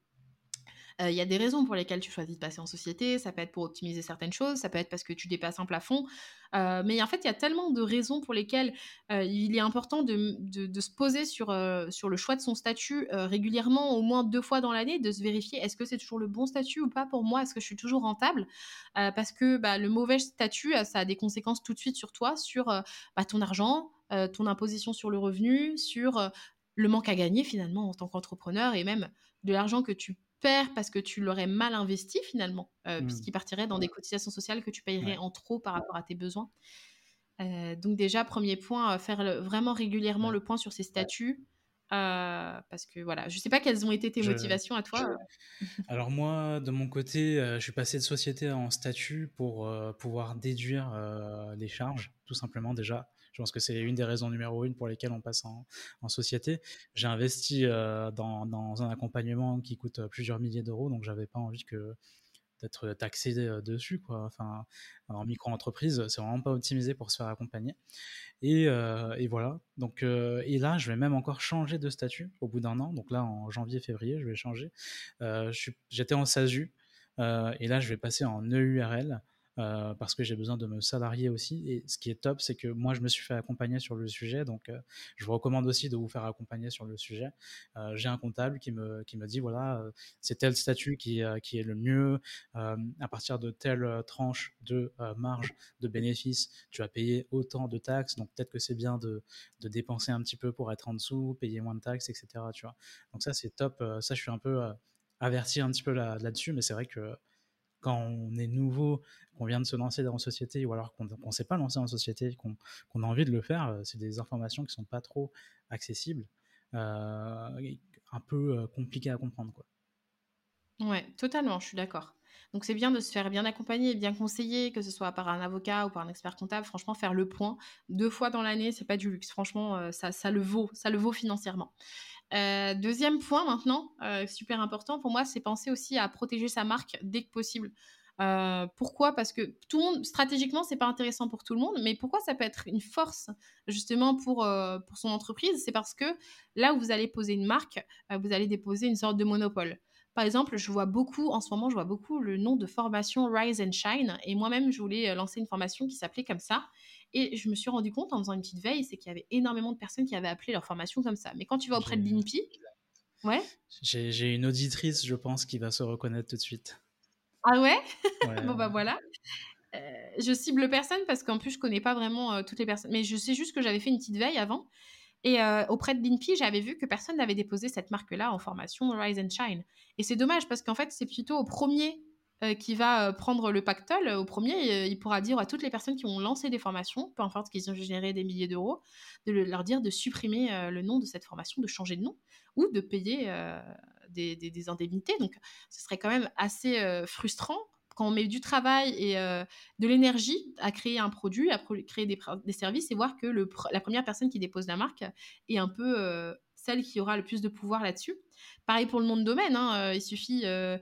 euh, 1.01 1.09
il 1.09 1.15
y 1.15 1.21
a 1.21 1.25
des 1.25 1.37
raisons 1.37 1.65
pour 1.65 1.75
lesquelles 1.75 1.99
tu 1.99 2.11
choisis 2.11 2.35
de 2.35 2.39
passer 2.39 2.59
en 2.59 2.65
société. 2.65 3.19
Ça 3.19 3.31
peut 3.31 3.41
être 3.41 3.51
pour 3.51 3.63
optimiser 3.63 4.01
certaines 4.01 4.33
choses, 4.33 4.57
ça 4.57 4.69
peut 4.69 4.77
être 4.77 4.89
parce 4.89 5.03
que 5.03 5.13
tu 5.13 5.27
dépasses 5.27 5.59
un 5.59 5.65
plafond. 5.65 6.05
Euh, 6.53 6.83
mais 6.85 7.01
en 7.01 7.07
fait, 7.07 7.21
il 7.23 7.27
y 7.27 7.29
a 7.29 7.33
tellement 7.33 7.69
de 7.69 7.81
raisons 7.81 8.19
pour 8.19 8.33
lesquelles 8.33 8.73
euh, 9.11 9.23
il 9.23 9.55
est 9.55 9.61
important 9.61 10.03
de, 10.03 10.37
se 10.79 10.89
poser 10.89 11.25
sur, 11.25 11.51
le 11.51 12.17
choix 12.17 12.35
de 12.35 12.41
son 12.41 12.55
statut 12.55 13.07
régulièrement, 13.11 13.95
au 13.95 14.01
moins 14.01 14.23
deux 14.23 14.41
fois 14.41 14.61
dans 14.61 14.71
l'année, 14.71 14.99
de 14.99 15.11
se 15.11 15.21
vérifier 15.21 15.59
est-ce 15.59 15.77
que 15.77 15.85
c'est 15.85 15.97
toujours 15.97 16.19
le 16.19 16.27
bon 16.27 16.45
statut 16.45 16.81
ou 16.81 16.89
pas 16.89 17.05
pour 17.05 17.23
moi, 17.23 17.43
est-ce 17.43 17.53
que 17.53 17.61
je 17.61 17.65
suis 17.65 17.75
toujours 17.75 18.01
rentable? 18.01 18.47
Parce 18.93 19.31
que 19.31 19.57
bah, 19.57 19.77
le 19.77 19.89
mauvais 19.89 20.19
statut, 20.19 20.73
ça 20.83 20.99
a 20.99 21.05
des 21.05 21.15
conséquences 21.15 21.63
tout 21.63 21.73
de 21.73 21.79
suite 21.79 21.95
sur 21.95 22.11
toi, 22.11 22.35
sur 22.35 22.65
bah, 22.65 23.25
ton 23.27 23.41
argent, 23.41 23.91
ton 24.33 24.47
imposition 24.47 24.91
sur 24.91 25.09
le 25.09 25.17
revenu, 25.17 25.77
sur 25.77 26.31
le 26.75 26.87
manque 26.87 27.09
à 27.09 27.15
gagner 27.15 27.43
finalement 27.43 27.89
en 27.89 27.93
tant 27.93 28.07
qu'entrepreneur 28.07 28.75
et 28.75 28.83
même 28.83 29.09
de 29.43 29.53
l'argent 29.53 29.83
que 29.83 29.91
tu 29.91 30.17
parce 30.41 30.89
que 30.89 30.99
tu 30.99 31.21
l'aurais 31.21 31.47
mal 31.47 31.73
investi 31.73 32.19
finalement, 32.23 32.71
euh, 32.87 33.01
mmh. 33.01 33.05
puisqu'il 33.05 33.31
partirait 33.31 33.67
dans 33.67 33.79
des 33.79 33.87
cotisations 33.87 34.31
sociales 34.31 34.63
que 34.63 34.71
tu 34.71 34.81
payerais 34.83 35.17
en 35.17 35.29
trop 35.29 35.59
par 35.59 35.73
rapport 35.73 35.95
à 35.95 36.03
tes 36.03 36.15
besoins. 36.15 36.49
Euh, 37.39 37.75
donc 37.75 37.97
déjà, 37.97 38.23
premier 38.23 38.55
point, 38.55 38.95
euh, 38.95 38.99
faire 38.99 39.41
vraiment 39.43 39.73
régulièrement 39.73 40.31
le 40.31 40.43
point 40.43 40.57
sur 40.57 40.73
ces 40.73 40.83
statuts. 40.83 41.45
parce 41.89 42.85
que 42.85 43.01
voilà, 43.01 43.27
je 43.29 43.37
sais 43.37 43.49
pas 43.49 43.59
quelles 43.59 43.85
ont 43.85 43.91
été 43.91 44.11
tes 44.11 44.23
motivations 44.23 44.75
à 44.75 44.83
toi. 44.83 45.15
Alors 45.87 46.09
moi, 46.09 46.59
de 46.59 46.71
mon 46.71 46.87
côté, 46.87 47.35
je 47.35 47.59
suis 47.59 47.73
passé 47.73 47.97
de 47.97 48.03
société 48.03 48.51
en 48.51 48.69
statut 48.69 49.31
pour 49.35 49.69
pouvoir 49.99 50.35
déduire 50.35 50.91
les 51.57 51.67
charges, 51.67 52.13
tout 52.25 52.33
simplement 52.33 52.73
déjà. 52.73 53.09
Je 53.31 53.41
pense 53.41 53.51
que 53.51 53.59
c'est 53.59 53.79
une 53.79 53.95
des 53.95 54.03
raisons 54.03 54.29
numéro 54.29 54.65
une 54.65 54.75
pour 54.75 54.87
lesquelles 54.87 55.11
on 55.11 55.21
passe 55.21 55.45
en, 55.45 55.65
société. 56.07 56.61
J'ai 56.93 57.07
investi 57.07 57.65
euh, 57.65 58.11
dans, 58.11 58.81
un 58.81 58.89
accompagnement 58.89 59.61
qui 59.61 59.77
coûte 59.77 59.99
euh, 59.99 60.07
plusieurs 60.07 60.39
milliers 60.39 60.63
d'euros, 60.63 60.89
donc 60.89 61.03
j'avais 61.03 61.27
pas 61.27 61.39
envie 61.39 61.63
d'être 62.61 62.93
taxé 62.93 63.37
euh, 63.37 63.61
dessus 63.61 64.03
en 65.07 65.25
micro-entreprise 65.25 66.05
c'est 66.07 66.21
vraiment 66.21 66.41
pas 66.41 66.51
optimisé 66.51 66.93
pour 66.93 67.11
se 67.11 67.17
faire 67.17 67.27
accompagner. 67.27 67.75
Et, 68.41 68.67
voilà. 69.27 69.59
Donc 69.77 70.03
et 70.03 70.57
là 70.57 70.77
je 70.77 70.91
vais 70.91 70.97
même 70.97 71.13
encore 71.13 71.41
changer 71.41 71.77
de 71.77 71.89
statut 71.89 72.31
au 72.41 72.47
bout 72.47 72.59
d'un 72.59 72.79
an. 72.79 72.93
Donc 72.93 73.11
là 73.11 73.23
en 73.23 73.49
janvier 73.49 73.79
février 73.79 74.19
je 74.19 74.25
vais 74.25 74.35
changer. 74.35 74.71
J'étais 75.89 76.15
en 76.15 76.25
SASU 76.25 76.73
et 77.17 77.67
là 77.67 77.79
je 77.79 77.89
vais 77.89 77.97
passer 77.97 78.25
en 78.25 78.41
EURL 78.43 79.21
euh, 79.59 79.93
parce 79.95 80.15
que 80.15 80.23
j'ai 80.23 80.35
besoin 80.35 80.57
de 80.57 80.65
me 80.65 80.79
salarier 80.79 81.29
aussi. 81.29 81.69
Et 81.69 81.83
ce 81.85 81.97
qui 81.97 82.09
est 82.09 82.15
top, 82.15 82.41
c'est 82.41 82.55
que 82.55 82.67
moi, 82.67 82.93
je 82.93 83.01
me 83.01 83.07
suis 83.09 83.23
fait 83.23 83.33
accompagner 83.33 83.79
sur 83.79 83.95
le 83.95 84.07
sujet, 84.07 84.45
donc 84.45 84.69
euh, 84.69 84.79
je 85.17 85.25
vous 85.25 85.33
recommande 85.33 85.67
aussi 85.67 85.89
de 85.89 85.97
vous 85.97 86.07
faire 86.07 86.23
accompagner 86.23 86.69
sur 86.69 86.85
le 86.85 86.97
sujet. 86.97 87.31
Euh, 87.75 87.95
j'ai 87.95 88.07
un 88.07 88.17
comptable 88.17 88.59
qui 88.59 88.71
me, 88.71 89.03
qui 89.03 89.17
me 89.17 89.27
dit, 89.27 89.39
voilà, 89.39 89.83
c'est 90.21 90.35
tel 90.35 90.55
statut 90.55 90.95
qui, 90.97 91.21
qui 91.43 91.57
est 91.57 91.63
le 91.63 91.75
mieux, 91.75 92.19
à 92.53 93.07
partir 93.09 93.39
de 93.39 93.51
telle 93.51 94.03
tranche 94.07 94.55
de 94.61 94.93
marge 95.17 95.53
de 95.79 95.87
bénéfice, 95.87 96.49
tu 96.69 96.81
as 96.81 96.87
payé 96.87 97.27
autant 97.31 97.67
de 97.67 97.77
taxes, 97.77 98.15
donc 98.15 98.29
peut-être 98.35 98.49
que 98.49 98.59
c'est 98.59 98.75
bien 98.75 98.97
de, 98.97 99.23
de, 99.59 99.67
dépenser 99.67 100.11
un 100.11 100.21
petit 100.21 100.37
peu 100.37 100.51
pour 100.51 100.71
être 100.71 100.87
en 100.87 100.93
dessous, 100.93 101.37
payer 101.39 101.61
moins 101.61 101.75
de 101.75 101.79
taxes, 101.79 102.09
etc. 102.09 102.27
Tu 102.53 102.65
vois. 102.65 102.75
Donc 103.13 103.23
ça, 103.23 103.33
c'est 103.33 103.55
top. 103.55 103.83
Ça, 103.99 104.15
je 104.15 104.21
suis 104.21 104.31
un 104.31 104.37
peu 104.37 104.61
averti 105.19 105.61
un 105.61 105.71
petit 105.71 105.83
peu 105.83 105.91
là-dessus, 105.91 106.53
mais 106.53 106.61
c'est 106.61 106.73
vrai 106.73 106.85
que 106.85 107.15
quand 107.81 107.97
on 107.97 108.37
est 108.37 108.47
nouveau, 108.47 109.01
qu'on 109.35 109.45
vient 109.45 109.59
de 109.59 109.65
se 109.65 109.75
lancer 109.75 110.03
dans 110.03 110.13
une 110.13 110.19
société, 110.19 110.65
ou 110.65 110.73
alors 110.73 110.93
qu'on 110.93 111.05
ne 111.05 111.31
s'est 111.31 111.43
pas 111.43 111.57
lancé 111.57 111.79
en 111.79 111.87
société, 111.87 112.35
qu'on 112.35 113.03
a 113.03 113.07
envie 113.07 113.25
de 113.25 113.31
le 113.31 113.41
faire, 113.41 113.67
euh, 113.67 113.83
c'est 113.83 113.97
des 113.97 114.19
informations 114.19 114.63
qui 114.63 114.73
sont 114.73 114.85
pas 114.85 115.01
trop 115.01 115.31
accessibles, 115.69 116.25
euh, 116.75 117.75
un 118.11 118.19
peu 118.19 118.59
euh, 118.59 118.67
compliquées 118.67 119.09
à 119.09 119.17
comprendre. 119.17 119.51
Quoi. 119.51 119.65
Totalement, 121.17 121.59
je 121.59 121.67
suis 121.67 121.77
d'accord. 121.77 122.15
Donc 122.53 122.65
c'est 122.65 122.73
bien 122.73 122.91
de 122.91 122.99
se 122.99 123.11
faire 123.11 123.29
bien 123.29 123.45
accompagner, 123.45 123.95
bien 123.95 124.13
conseiller, 124.13 124.71
que 124.71 124.81
ce 124.81 124.91
soit 124.91 125.11
par 125.11 125.29
un 125.29 125.41
avocat 125.41 125.87
ou 125.87 125.89
par 125.89 126.03
un 126.03 126.09
expert 126.09 126.35
comptable. 126.35 126.65
Franchement, 126.65 126.93
faire 126.93 127.13
le 127.13 127.27
point 127.27 127.57
deux 127.89 128.09
fois 128.09 128.29
dans 128.29 128.41
l'année, 128.41 128.71
c'est 128.71 128.85
pas 128.85 128.97
du 128.97 129.09
luxe. 129.09 129.29
Franchement, 129.29 129.91
ça, 129.91 130.11
ça 130.11 130.31
le 130.31 130.41
vaut, 130.41 130.69
ça 130.73 130.89
le 130.89 130.97
vaut 130.97 131.11
financièrement. 131.13 131.73
Euh, 132.33 132.73
deuxième 132.75 133.19
point 133.19 133.45
maintenant, 133.45 133.91
euh, 134.01 134.25
super 134.25 134.61
important 134.61 134.99
pour 134.99 135.11
moi, 135.11 135.25
c'est 135.25 135.41
penser 135.41 135.69
aussi 135.69 135.97
à 135.97 136.07
protéger 136.07 136.47
sa 136.47 136.63
marque 136.63 136.97
dès 137.01 137.23
que 137.23 137.29
possible. 137.29 137.71
Euh, 138.21 138.67
pourquoi? 138.77 139.13
Parce 139.15 139.33
que 139.33 139.55
tout 139.67 139.79
le 139.79 139.83
monde, 139.83 140.05
stratégiquement, 140.05 140.63
c'est 140.63 140.77
pas 140.77 140.85
intéressant 140.85 141.27
pour 141.27 141.43
tout 141.43 141.55
le 141.55 141.59
monde, 141.59 141.79
mais 141.81 141.95
pourquoi 141.95 142.19
ça 142.19 142.35
peut 142.35 142.43
être 142.43 142.67
une 142.67 142.81
force 142.81 143.29
justement 143.67 144.15
pour, 144.15 144.47
pour 144.87 144.97
son 144.97 145.09
entreprise? 145.09 145.63
C'est 145.63 145.71
parce 145.71 145.93
que 145.93 146.05
là 146.55 146.73
où 146.73 146.79
vous 146.79 146.91
allez 146.91 147.07
poser 147.07 147.33
une 147.33 147.45
marque, 147.45 147.83
vous 148.11 148.31
allez 148.31 148.47
déposer 148.47 148.87
une 148.87 148.95
sorte 148.95 149.17
de 149.17 149.23
monopole. 149.23 149.79
Par 150.13 150.25
exemple, 150.25 150.57
je 150.57 150.71
vois 150.71 150.85
beaucoup, 150.85 151.29
en 151.29 151.39
ce 151.39 151.49
moment, 151.51 151.69
je 151.69 151.75
vois 151.75 151.85
beaucoup 151.85 152.19
le 152.19 152.37
nom 152.37 152.55
de 152.55 152.65
formation 152.65 153.31
Rise 153.31 153.61
and 153.61 153.71
Shine. 153.71 154.17
Et 154.25 154.35
moi-même, 154.35 154.71
je 154.71 154.81
voulais 154.81 155.13
lancer 155.15 155.39
une 155.39 155.47
formation 155.47 155.87
qui 155.87 155.95
s'appelait 155.95 156.25
comme 156.25 156.39
ça. 156.39 156.65
Et 157.13 157.37
je 157.37 157.49
me 157.49 157.55
suis 157.55 157.69
rendu 157.69 157.91
compte 157.91 158.11
en 158.13 158.19
faisant 158.19 158.33
une 158.33 158.41
petite 158.41 158.61
veille, 158.61 158.83
c'est 158.83 158.97
qu'il 158.97 159.07
y 159.07 159.11
avait 159.11 159.27
énormément 159.31 159.71
de 159.71 159.77
personnes 159.77 160.05
qui 160.05 160.15
avaient 160.15 160.27
appelé 160.27 160.53
leur 160.53 160.65
formation 160.65 161.01
comme 161.01 161.15
ça. 161.15 161.31
Mais 161.35 161.45
quand 161.45 161.57
tu 161.57 161.69
vas 161.69 161.77
auprès 161.77 161.97
de 161.97 162.03
l'INPI, 162.03 162.41
ouais. 163.23 163.41
J'ai 163.81 164.33
une 164.33 164.45
auditrice, 164.45 165.05
je 165.05 165.15
pense, 165.15 165.45
qui 165.45 165.57
va 165.57 165.71
se 165.71 165.83
reconnaître 165.83 166.29
tout 166.29 166.35
de 166.35 166.41
suite. 166.41 166.81
Ah 167.43 167.59
ouais, 167.59 167.77
Bon 168.45 168.53
bah 168.55 168.67
voilà. 168.67 168.99
Euh, 169.73 169.79
je 170.19 170.33
cible 170.33 170.69
personne 170.69 170.99
parce 171.07 171.23
qu'en 171.23 171.37
plus 171.37 171.51
je 171.51 171.59
connais 171.59 171.79
pas 171.79 171.93
vraiment 171.93 172.33
euh, 172.33 172.43
toutes 172.43 172.59
les 172.59 172.65
personnes, 172.65 172.91
mais 172.91 173.03
je 173.03 173.15
sais 173.15 173.33
juste 173.33 173.55
que 173.55 173.61
j'avais 173.61 173.79
fait 173.79 173.89
une 173.89 173.97
petite 173.97 174.17
veille 174.17 174.37
avant 174.37 174.67
et 175.23 175.41
euh, 175.41 175.65
auprès 175.67 175.95
de 175.95 176.03
l'INPI, 176.03 176.35
j'avais 176.35 176.61
vu 176.61 176.77
que 176.77 176.85
personne 176.85 177.17
n'avait 177.17 177.35
déposé 177.35 177.69
cette 177.69 177.91
marque-là 177.91 178.33
en 178.33 178.39
formation 178.39 178.89
Rise 178.91 179.19
and 179.19 179.29
Shine. 179.29 179.63
Et 179.97 180.03
c'est 180.03 180.15
dommage 180.15 180.47
parce 180.47 180.61
qu'en 180.61 180.75
fait 180.75 180.91
c'est 180.91 181.05
plutôt 181.05 181.37
au 181.37 181.43
premier 181.43 182.01
qui 182.57 182.73
va 182.73 183.13
prendre 183.13 183.51
le 183.51 183.63
pactole. 183.63 184.09
Au 184.09 184.25
premier, 184.25 184.87
il 184.87 184.97
pourra 184.97 185.21
dire 185.21 185.37
à 185.37 185.45
toutes 185.45 185.61
les 185.61 185.69
personnes 185.69 185.95
qui 185.95 186.07
ont 186.07 186.19
lancé 186.19 186.49
des 186.49 186.57
formations, 186.57 187.13
peu 187.15 187.21
importe 187.21 187.51
qu'ils 187.51 187.69
ont 187.69 187.75
généré 187.75 188.13
des 188.13 188.23
milliers 188.23 188.47
d'euros, 188.47 188.81
de 189.27 189.31
leur 189.31 189.63
dire 189.63 189.79
de 189.79 189.91
supprimer 189.91 190.49
le 190.71 190.81
nom 190.81 190.97
de 190.97 191.05
cette 191.05 191.23
formation, 191.23 191.61
de 191.61 191.67
changer 191.67 191.97
de 191.97 192.01
nom 192.01 192.17
ou 192.55 192.65
de 192.73 192.81
payer 192.81 193.31
des, 194.09 194.35
des, 194.35 194.69
indemnités. 194.69 195.13
Donc, 195.19 195.35
ce 195.69 195.83
serait 195.83 195.99
quand 195.99 196.09
même 196.09 196.31
assez 196.35 197.03
frustrant 197.05 197.59
quand 197.95 198.07
on 198.07 198.11
met 198.11 198.27
du 198.27 198.41
travail 198.41 198.93
et 198.97 199.17
euh, 199.17 199.43
de 199.79 199.87
l'énergie 199.87 200.53
à 200.57 200.71
créer 200.71 200.99
un 200.99 201.09
produit, 201.09 201.51
à 201.51 201.61
créer 201.87 202.05
des, 202.05 202.53
services 202.53 202.91
et 202.91 202.95
voir 202.95 203.17
que 203.17 203.27
la 203.71 203.81
première 203.81 204.03
personne 204.03 204.29
qui 204.29 204.39
dépose 204.39 204.67
la 204.67 204.77
marque 204.77 205.03
est 205.49 205.57
un 205.57 205.67
peu 205.67 205.95
euh, 205.97 206.33
celle 206.55 206.83
qui 206.83 206.99
aura 206.99 207.17
le 207.17 207.23
plus 207.23 207.41
de 207.41 207.47
pouvoir 207.47 207.83
là-dessus. 207.83 208.15
Pareil 208.65 208.85
pour 208.85 208.99
le 208.99 209.05
nom 209.05 209.17
de 209.17 209.23
domaine, 209.23 209.55
hein, 209.55 209.75
euh, 209.75 209.95
il 209.95 210.01
suffit 210.01 210.41
de, 210.41 210.79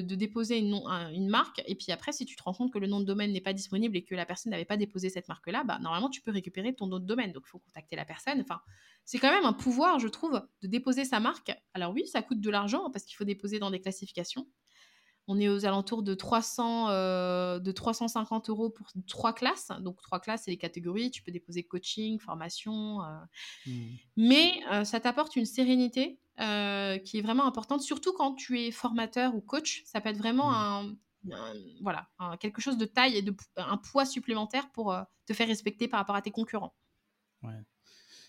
déposer 0.00 0.58
une, 0.58 0.74
une, 1.12 1.28
marque 1.28 1.62
et 1.66 1.74
puis 1.74 1.92
après, 1.92 2.12
si 2.12 2.26
tu 2.26 2.34
te 2.36 2.42
rends 2.42 2.54
compte 2.54 2.72
que 2.72 2.78
le 2.78 2.86
nom 2.86 3.00
de 3.00 3.04
domaine 3.04 3.32
n'est 3.32 3.40
pas 3.40 3.52
disponible 3.52 3.96
et 3.96 4.04
que 4.04 4.14
la 4.14 4.26
personne 4.26 4.50
n'avait 4.50 4.64
pas 4.64 4.76
déposé 4.76 5.08
cette 5.08 5.28
marque-là, 5.28 5.64
bah, 5.64 5.78
normalement, 5.80 6.10
tu 6.10 6.20
peux 6.20 6.32
récupérer 6.32 6.74
ton 6.74 6.86
nom 6.86 6.98
de 6.98 7.06
domaine. 7.06 7.32
Donc, 7.32 7.44
il 7.46 7.50
faut 7.50 7.60
contacter 7.60 7.94
la 7.94 8.04
personne. 8.04 8.40
Enfin, 8.40 8.60
c'est 9.04 9.18
quand 9.18 9.30
même 9.30 9.44
un 9.44 9.52
pouvoir, 9.52 10.00
je 10.00 10.08
trouve, 10.08 10.42
de 10.62 10.68
déposer 10.68 11.04
sa 11.04 11.20
marque. 11.20 11.52
Alors 11.72 11.92
oui, 11.94 12.06
ça 12.06 12.20
coûte 12.20 12.40
de 12.40 12.50
l'argent 12.50 12.90
parce 12.90 13.04
qu'il 13.04 13.16
faut 13.16 13.24
déposer 13.24 13.58
dans 13.58 13.70
des 13.70 13.80
classifications 13.80 14.46
on 15.28 15.38
est 15.38 15.48
aux 15.48 15.66
alentours 15.66 16.02
de 16.02 16.14
300, 16.14 16.88
euh, 16.88 17.58
de 17.58 17.70
350 17.70 18.48
euros 18.48 18.70
pour 18.70 18.88
trois 19.06 19.34
classes. 19.34 19.70
Donc 19.80 20.00
trois 20.00 20.20
classes, 20.20 20.44
c'est 20.44 20.50
les 20.50 20.56
catégories. 20.56 21.10
Tu 21.10 21.22
peux 21.22 21.30
déposer 21.30 21.62
coaching, 21.62 22.18
formation. 22.18 23.02
Euh. 23.02 23.18
Mmh. 23.66 23.96
Mais 24.16 24.54
euh, 24.72 24.84
ça 24.84 25.00
t'apporte 25.00 25.36
une 25.36 25.44
sérénité 25.44 26.18
qui 27.04 27.18
est 27.18 27.20
vraiment 27.20 27.46
importante, 27.46 27.82
surtout 27.82 28.12
quand 28.12 28.34
tu 28.34 28.60
es 28.60 28.70
formateur 28.70 29.34
ou 29.34 29.40
coach. 29.40 29.82
Ça 29.84 30.00
peut 30.00 30.08
être 30.08 30.18
vraiment 30.18 30.84
mmh. 31.24 31.32
un, 31.32 31.54
voilà, 31.82 32.08
quelque 32.38 32.60
chose 32.60 32.78
de 32.78 32.84
taille 32.84 33.16
et 33.16 33.22
de, 33.22 33.34
un 33.56 33.76
poids 33.76 34.06
supplémentaire 34.06 34.70
pour 34.70 34.96
te 35.26 35.32
faire 35.32 35.48
respecter 35.48 35.88
par 35.88 35.98
rapport 35.98 36.14
à 36.14 36.22
tes 36.22 36.30
concurrents. 36.30 36.76
Ouais. 37.42 37.60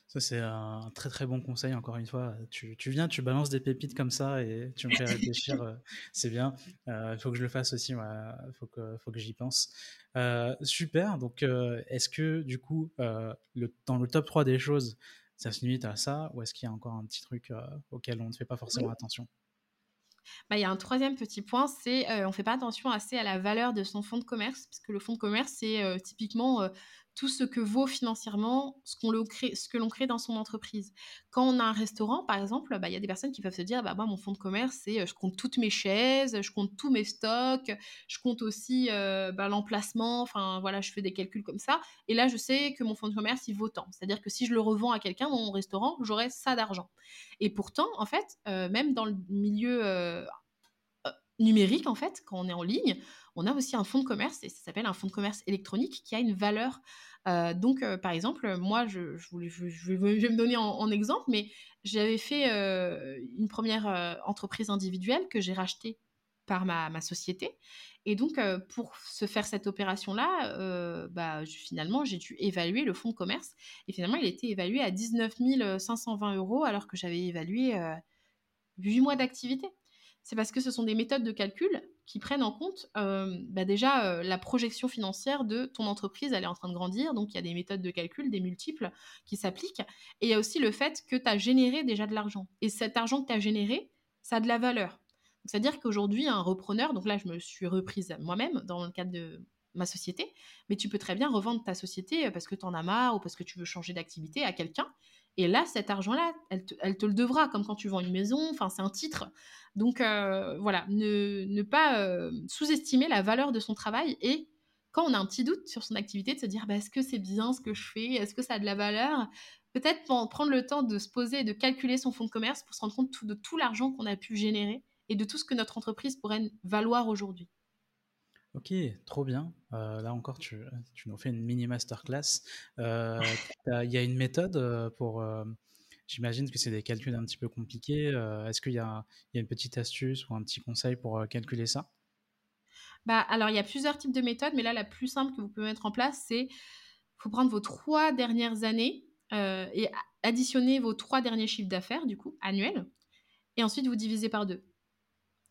Ça, 0.10 0.20
c'est 0.20 0.40
un 0.40 0.92
très 0.96 1.08
très 1.10 1.28
bon 1.28 1.40
conseil, 1.40 1.76
encore 1.76 1.98
une 1.98 2.08
fois. 2.08 2.34
Tu, 2.50 2.76
tu, 2.78 2.90
viens, 2.90 3.08
tu 3.08 3.22
balances 3.22 3.52
des 3.52 3.60
pépites 3.60 3.96
comme 3.96 4.10
ça 4.10 4.42
et 4.42 4.74
tu 4.76 4.88
me 4.88 4.96
fais 4.96 5.06
réfléchir. 5.06 5.62
Euh, 5.62 5.76
c'est 6.14 6.32
bien. 6.32 6.56
Il 6.88 6.94
euh, 6.94 7.18
faut 7.20 7.30
que 7.30 7.38
je 7.38 7.44
le 7.44 7.48
fasse 7.48 7.74
aussi. 7.74 7.92
Il 7.92 8.54
faut 8.54 8.66
que, 8.66 8.98
faut 8.98 9.12
que 9.12 9.20
j'y 9.20 9.34
pense. 9.34 9.72
Euh, 10.18 10.56
super. 10.64 11.20
Donc, 11.20 11.44
est-ce 11.44 12.10
que 12.10 12.42
du 12.42 12.58
coup, 12.58 12.90
le, 12.98 13.72
dans 13.86 13.98
le 13.98 14.08
top 14.08 14.26
3 14.26 14.44
des 14.46 14.58
choses, 14.58 14.98
ça 15.38 15.52
se 15.52 15.62
limite 15.62 15.86
à 15.86 15.96
ça 15.96 16.32
ou 16.34 16.42
est-ce 16.42 16.56
qu'il 16.56 16.66
y 16.66 16.70
a 16.70 16.74
encore 16.74 16.94
un 16.94 17.06
petit 17.06 17.22
truc 17.22 17.54
auquel 17.92 18.20
on 18.20 18.30
ne 18.30 18.34
fait 18.34 18.46
pas 18.46 18.58
forcément 18.58 18.90
attention? 18.90 19.28
Bah, 20.50 20.58
il 20.58 20.62
y 20.62 20.66
a 20.66 20.72
un 20.72 20.76
troisième 20.76 21.16
petit 21.16 21.44
point, 21.44 21.68
c'est 21.68 22.12
on 22.24 22.30
ne 22.30 22.34
fait 22.34 22.44
pas 22.44 22.54
attention 22.54 22.90
assez 22.90 23.16
à 23.16 23.24
la 23.24 23.38
valeur 23.38 23.74
de 23.74 23.84
son 23.84 24.02
fonds 24.02 24.18
de 24.18 24.24
commerce, 24.24 24.66
parce 24.66 24.80
que 24.80 24.92
le 24.92 25.00
fonds 25.00 25.14
de 25.14 25.20
commerce, 25.20 25.54
c'est 25.56 26.02
typiquement 26.04 26.68
tout 27.20 27.28
ce 27.28 27.44
que 27.44 27.60
vaut 27.60 27.86
financièrement 27.86 28.80
ce, 28.86 28.96
crée, 29.26 29.54
ce 29.54 29.68
que 29.68 29.78
l'on 29.78 29.90
crée 29.90 30.08
dans 30.08 30.18
son 30.18 30.38
entreprise. 30.38 30.94
Quand 31.32 31.44
on 31.44 31.60
a 31.60 31.66
un 31.66 31.74
restaurant, 31.74 32.24
par 32.24 32.42
exemple, 32.42 32.80
bah, 32.80 32.88
il 32.88 32.94
y 32.94 32.96
a 32.96 33.02
des 33.02 33.08
personnes 33.08 33.34
qui 33.34 33.42
peuvent 33.42 33.54
se 33.54 33.62
dire, 33.62 33.84
bah, 33.84 33.94
moi, 33.94 34.06
mon 34.06 34.16
fonds 34.16 34.32
de 34.32 34.38
commerce, 34.38 34.78
c'est 34.86 35.06
je 35.06 35.14
compte 35.14 35.36
toutes 35.36 35.58
mes 35.58 35.70
chaises, 35.70 36.42
je 36.42 36.50
compte 36.50 36.78
tous 36.78 36.90
mes 36.90 37.04
stocks, 37.04 37.70
je 38.08 38.20
compte 38.20 38.42
aussi 38.42 38.88
bah, 38.88 39.50
l'emplacement, 39.50 40.22
enfin 40.22 40.62
voilà, 40.62 40.80
je 40.80 40.94
fais 40.94 41.02
des 41.02 41.12
calculs 41.12 41.44
comme 41.44 41.60
ça. 41.60 41.82
Et 42.08 42.14
là, 42.14 42.30
je 42.30 42.38
sais 42.38 42.74
que 42.74 42.86
mon 42.86 42.96
fonds 42.96 43.10
de 43.10 43.16
commerce, 43.16 43.50
il 43.50 43.54
vaut 43.54 43.68
tant. 43.68 43.88
C'est-à-dire 43.92 44.22
que 44.22 44.30
si 44.30 44.46
je 44.46 44.54
le 44.54 44.62
revends 44.62 44.92
à 44.92 45.00
quelqu'un, 45.00 45.28
mon 45.28 45.52
restaurant, 45.52 45.98
j'aurai 46.00 46.30
ça 46.30 46.56
d'argent. 46.56 46.90
Et 47.42 47.50
pourtant, 47.50 47.90
en 47.98 48.06
fait, 48.06 48.38
même 48.46 48.94
dans 48.94 49.04
le 49.04 49.18
milieu 49.28 50.26
numérique, 51.38 51.88
en 51.88 51.96
fait, 51.96 52.22
quand 52.26 52.40
on 52.40 52.48
est 52.48 52.54
en 52.54 52.64
ligne, 52.64 53.02
on 53.36 53.46
a 53.46 53.54
aussi 53.54 53.76
un 53.76 53.84
fonds 53.84 54.00
de 54.00 54.06
commerce, 54.06 54.40
et 54.44 54.50
ça 54.50 54.64
s'appelle 54.64 54.86
un 54.86 54.94
fonds 54.94 55.08
de 55.08 55.12
commerce 55.12 55.44
électronique, 55.48 56.02
qui 56.04 56.16
a 56.16 56.20
une 56.20 56.34
valeur. 56.34 56.82
Euh, 57.28 57.54
donc, 57.54 57.84
euh, 57.84 57.98
par 57.98 58.12
exemple, 58.12 58.58
moi, 58.58 58.88
je, 58.88 59.18
voulais, 59.30 59.50
vais 59.50 60.30
me 60.30 60.38
donner 60.38 60.58
en, 60.58 60.90
exemple, 60.92 61.26
mais 61.28 61.50
j'avais 61.84 62.18
fait 62.18 62.52
euh, 62.52 63.20
une 63.38 63.48
première 63.48 64.20
entreprise 64.26 64.70
individuelle 64.70 65.28
que 65.30 65.42
j'ai 65.42 65.54
rachetée 65.54 65.98
par 66.46 66.66
ma, 66.66 67.02
société. 67.02 67.58
Et 68.06 68.16
donc, 68.16 68.40
pour 68.70 68.96
se 68.98 69.28
faire 69.28 69.46
cette 69.46 69.68
opération-là, 69.68 71.08
bah, 71.10 71.46
finalement, 71.46 72.06
j'ai 72.06 72.18
dû 72.18 72.36
évaluer 72.40 72.84
le 72.84 72.94
fonds 72.94 73.10
de 73.10 73.16
commerce. 73.16 73.52
Et 73.88 73.94
finalement, 73.94 74.18
il 74.18 74.26
était 74.26 74.48
évalué 74.48 74.82
à 74.82 74.90
19 74.90 75.34
520 75.78 76.36
euros, 76.36 76.64
alors 76.64 76.88
que 76.88 76.98
j'avais 76.98 77.20
évalué 77.20 77.76
8 78.78 79.02
mois 79.02 79.16
d'activité. 79.16 79.68
C'est 80.24 80.36
parce 80.36 80.52
que 80.52 80.60
ce 80.60 80.72
sont 80.72 80.84
des 80.84 80.96
méthodes 80.96 81.24
de 81.24 81.32
calcul 81.32 81.70
qui 82.10 82.18
prennent 82.18 82.42
en 82.42 82.52
compte 82.52 82.88
euh, 82.98 83.38
bah 83.50 83.66
déjà 83.66 84.04
euh, 84.04 84.24
la 84.24 84.40
projection 84.40 84.88
financière 84.88 85.44
de 85.44 85.68
ton 85.68 85.86
entreprise, 85.86 86.34
elle 86.34 86.44
est 86.44 86.48
en 86.48 86.56
train 86.56 86.68
de 86.68 86.74
grandir, 86.74 87.14
donc 87.14 87.30
il 87.32 87.36
y 87.36 87.38
a 87.38 87.44
des 87.44 87.54
méthodes 87.54 87.84
de 87.84 87.92
calcul, 87.92 88.32
des 88.32 88.40
multiples 88.40 88.90
qui 89.28 89.38
s'appliquent, 89.38 89.82
et 90.20 90.26
il 90.26 90.30
y 90.30 90.34
a 90.34 90.40
aussi 90.40 90.58
le 90.58 90.72
fait 90.72 91.04
que 91.08 91.16
tu 91.16 91.28
as 91.28 91.38
généré 91.38 91.84
déjà 91.84 92.08
de 92.08 92.16
l'argent. 92.16 92.48
Et 92.62 92.70
cet 92.70 92.98
argent 92.98 93.22
que 93.22 93.28
tu 93.28 93.34
as 93.34 93.40
généré, 93.40 93.92
ça 94.24 94.38
a 94.38 94.40
de 94.40 94.48
la 94.48 94.58
valeur. 94.58 95.00
C'est-à-dire 95.46 95.80
qu'aujourd'hui, 95.80 96.28
un 96.28 96.42
repreneur, 96.42 96.96
donc 96.96 97.06
là 97.06 97.20
je 97.20 97.28
me 97.28 97.38
suis 97.38 97.68
reprise 97.68 98.16
moi-même 98.20 98.60
dans 98.66 98.84
le 98.84 98.90
cadre 98.90 99.12
de 99.12 99.46
ma 99.76 99.86
société, 99.86 100.34
mais 100.68 100.78
tu 100.78 100.90
peux 100.90 100.98
très 100.98 101.14
bien 101.14 101.30
revendre 101.30 101.64
ta 101.64 101.76
société 101.76 102.32
parce 102.32 102.48
que 102.48 102.56
tu 102.56 102.66
en 102.66 102.74
as 102.74 102.82
marre 102.82 103.18
ou 103.18 103.20
parce 103.20 103.36
que 103.36 103.44
tu 103.44 103.60
veux 103.60 103.66
changer 103.66 103.94
d'activité 103.94 104.44
à 104.44 104.52
quelqu'un. 104.52 104.92
Et 105.40 105.48
là, 105.48 105.64
cet 105.66 105.90
argent-là, 105.90 106.34
elle, 106.50 106.66
te, 106.66 107.06
le 107.06 107.14
devra, 107.14 107.48
comme 107.48 107.66
quand 107.66 107.76
tu 107.76 107.88
vends 107.88 108.02
une 108.02 108.12
maison, 108.12 108.50
enfin 108.52 108.68
c'est 108.68 108.82
un 108.82 108.90
titre. 108.90 109.32
Donc 109.74 110.02
euh, 110.02 110.60
voilà, 110.60 110.86
ne, 110.90 111.62
pas 111.62 111.98
euh, 112.02 112.30
sous-estimer 112.50 113.08
la 113.08 113.22
valeur 113.22 113.54
de 113.54 113.62
son 113.62 113.74
travail 113.74 114.18
et 114.20 114.50
quand 114.92 115.06
on 115.06 115.14
a 115.14 115.18
un 115.18 115.26
petit 115.26 115.46
doute 115.46 115.66
sur 115.66 115.86
son 115.86 115.96
activité, 115.96 116.34
de 116.34 116.40
se 116.42 116.46
dire 116.46 116.66
bah, 116.68 116.76
est-ce 116.76 116.90
que 116.90 117.02
c'est 117.02 117.20
bien 117.20 117.54
ce 117.54 117.62
que 117.62 117.74
je 117.74 117.90
fais? 117.90 118.16
Est-ce 118.16 118.36
que 118.36 118.42
ça 118.42 118.56
a 118.56 118.60
de 118.60 118.66
la 118.66 118.76
valeur? 118.76 119.30
Peut-être 119.72 120.04
prendre 120.04 120.52
le 120.52 120.66
temps 120.66 120.84
de 120.84 121.00
se 121.00 121.08
poser 121.08 121.40
et 121.40 121.44
de 121.46 121.54
calculer 121.54 121.96
son 121.96 122.12
fonds 122.12 122.26
de 122.26 122.30
commerce 122.30 122.64
pour 122.64 122.76
se 122.76 122.82
rendre 122.82 122.94
compte 122.94 123.24
de 123.24 123.34
tout 123.34 123.56
l'argent 123.56 123.94
qu'on 123.94 124.08
a 124.08 124.18
pu 124.18 124.36
générer 124.36 124.84
et 125.08 125.16
de 125.16 125.24
tout 125.24 125.38
ce 125.38 125.46
que 125.46 125.54
notre 125.54 125.78
entreprise 125.78 126.18
pourrait 126.18 126.52
valoir 126.66 127.08
aujourd'hui. 127.08 127.48
Ok, 128.56 128.74
trop 129.06 129.24
bien. 129.24 129.54
Euh, 129.74 130.02
là 130.02 130.14
encore, 130.14 130.40
tu, 130.40 130.60
nous 131.06 131.18
fais 131.18 131.30
une 131.30 131.42
mini 131.42 131.68
masterclass. 131.68 132.42
Euh, 132.80 133.20
il 133.84 133.92
y 133.92 133.98
a 133.98 134.04
une 134.04 134.16
méthode 134.16 134.56
euh, 134.56 134.90
pour. 134.90 135.24
J'imagine 136.08 136.50
que 136.50 136.58
c'est 136.58 136.72
des 136.72 136.82
calculs 136.82 137.14
un 137.14 137.24
petit 137.24 137.38
peu 137.38 137.48
compliqués. 137.48 138.08
Est-ce 138.48 138.62
qu'il 138.62 138.74
y, 138.74 138.80
a 138.80 139.06
une 139.36 139.46
petite 139.46 139.78
astuce 139.78 140.28
ou 140.28 140.36
un 140.36 140.42
petit 140.42 140.60
conseil 140.60 140.96
pour 140.96 141.24
calculer 141.30 141.68
ça? 141.68 141.92
Bah, 143.06 143.20
Alors, 143.20 143.50
il 143.50 143.56
y 143.56 143.60
a 143.60 143.64
plusieurs 143.64 143.96
types 144.00 144.12
de 144.12 144.22
méthodes, 144.22 144.54
mais 144.56 144.64
là, 144.64 144.74
la 144.74 144.84
plus 144.84 145.06
simple 145.06 145.36
que 145.36 145.42
vous 145.42 145.50
pouvez 145.50 145.68
mettre 145.68 145.86
en 145.86 145.92
place, 145.92 146.24
c'est 146.28 146.48
faut 147.20 147.30
prendre 147.30 147.52
vos 147.52 147.60
trois 147.60 148.12
dernières 148.12 148.64
années 148.64 149.06
et 149.32 149.88
additionner 150.24 150.80
vos 150.80 150.96
trois 150.96 151.22
derniers 151.22 151.46
chiffres 151.46 151.70
d'affaires, 151.70 152.08
du 152.08 152.18
coup, 152.18 152.36
annuels, 152.42 152.90
et 153.56 153.64
ensuite 153.64 153.86
vous 153.86 153.96
divisez 153.96 154.30
par 154.30 154.48
deux. 154.48 154.64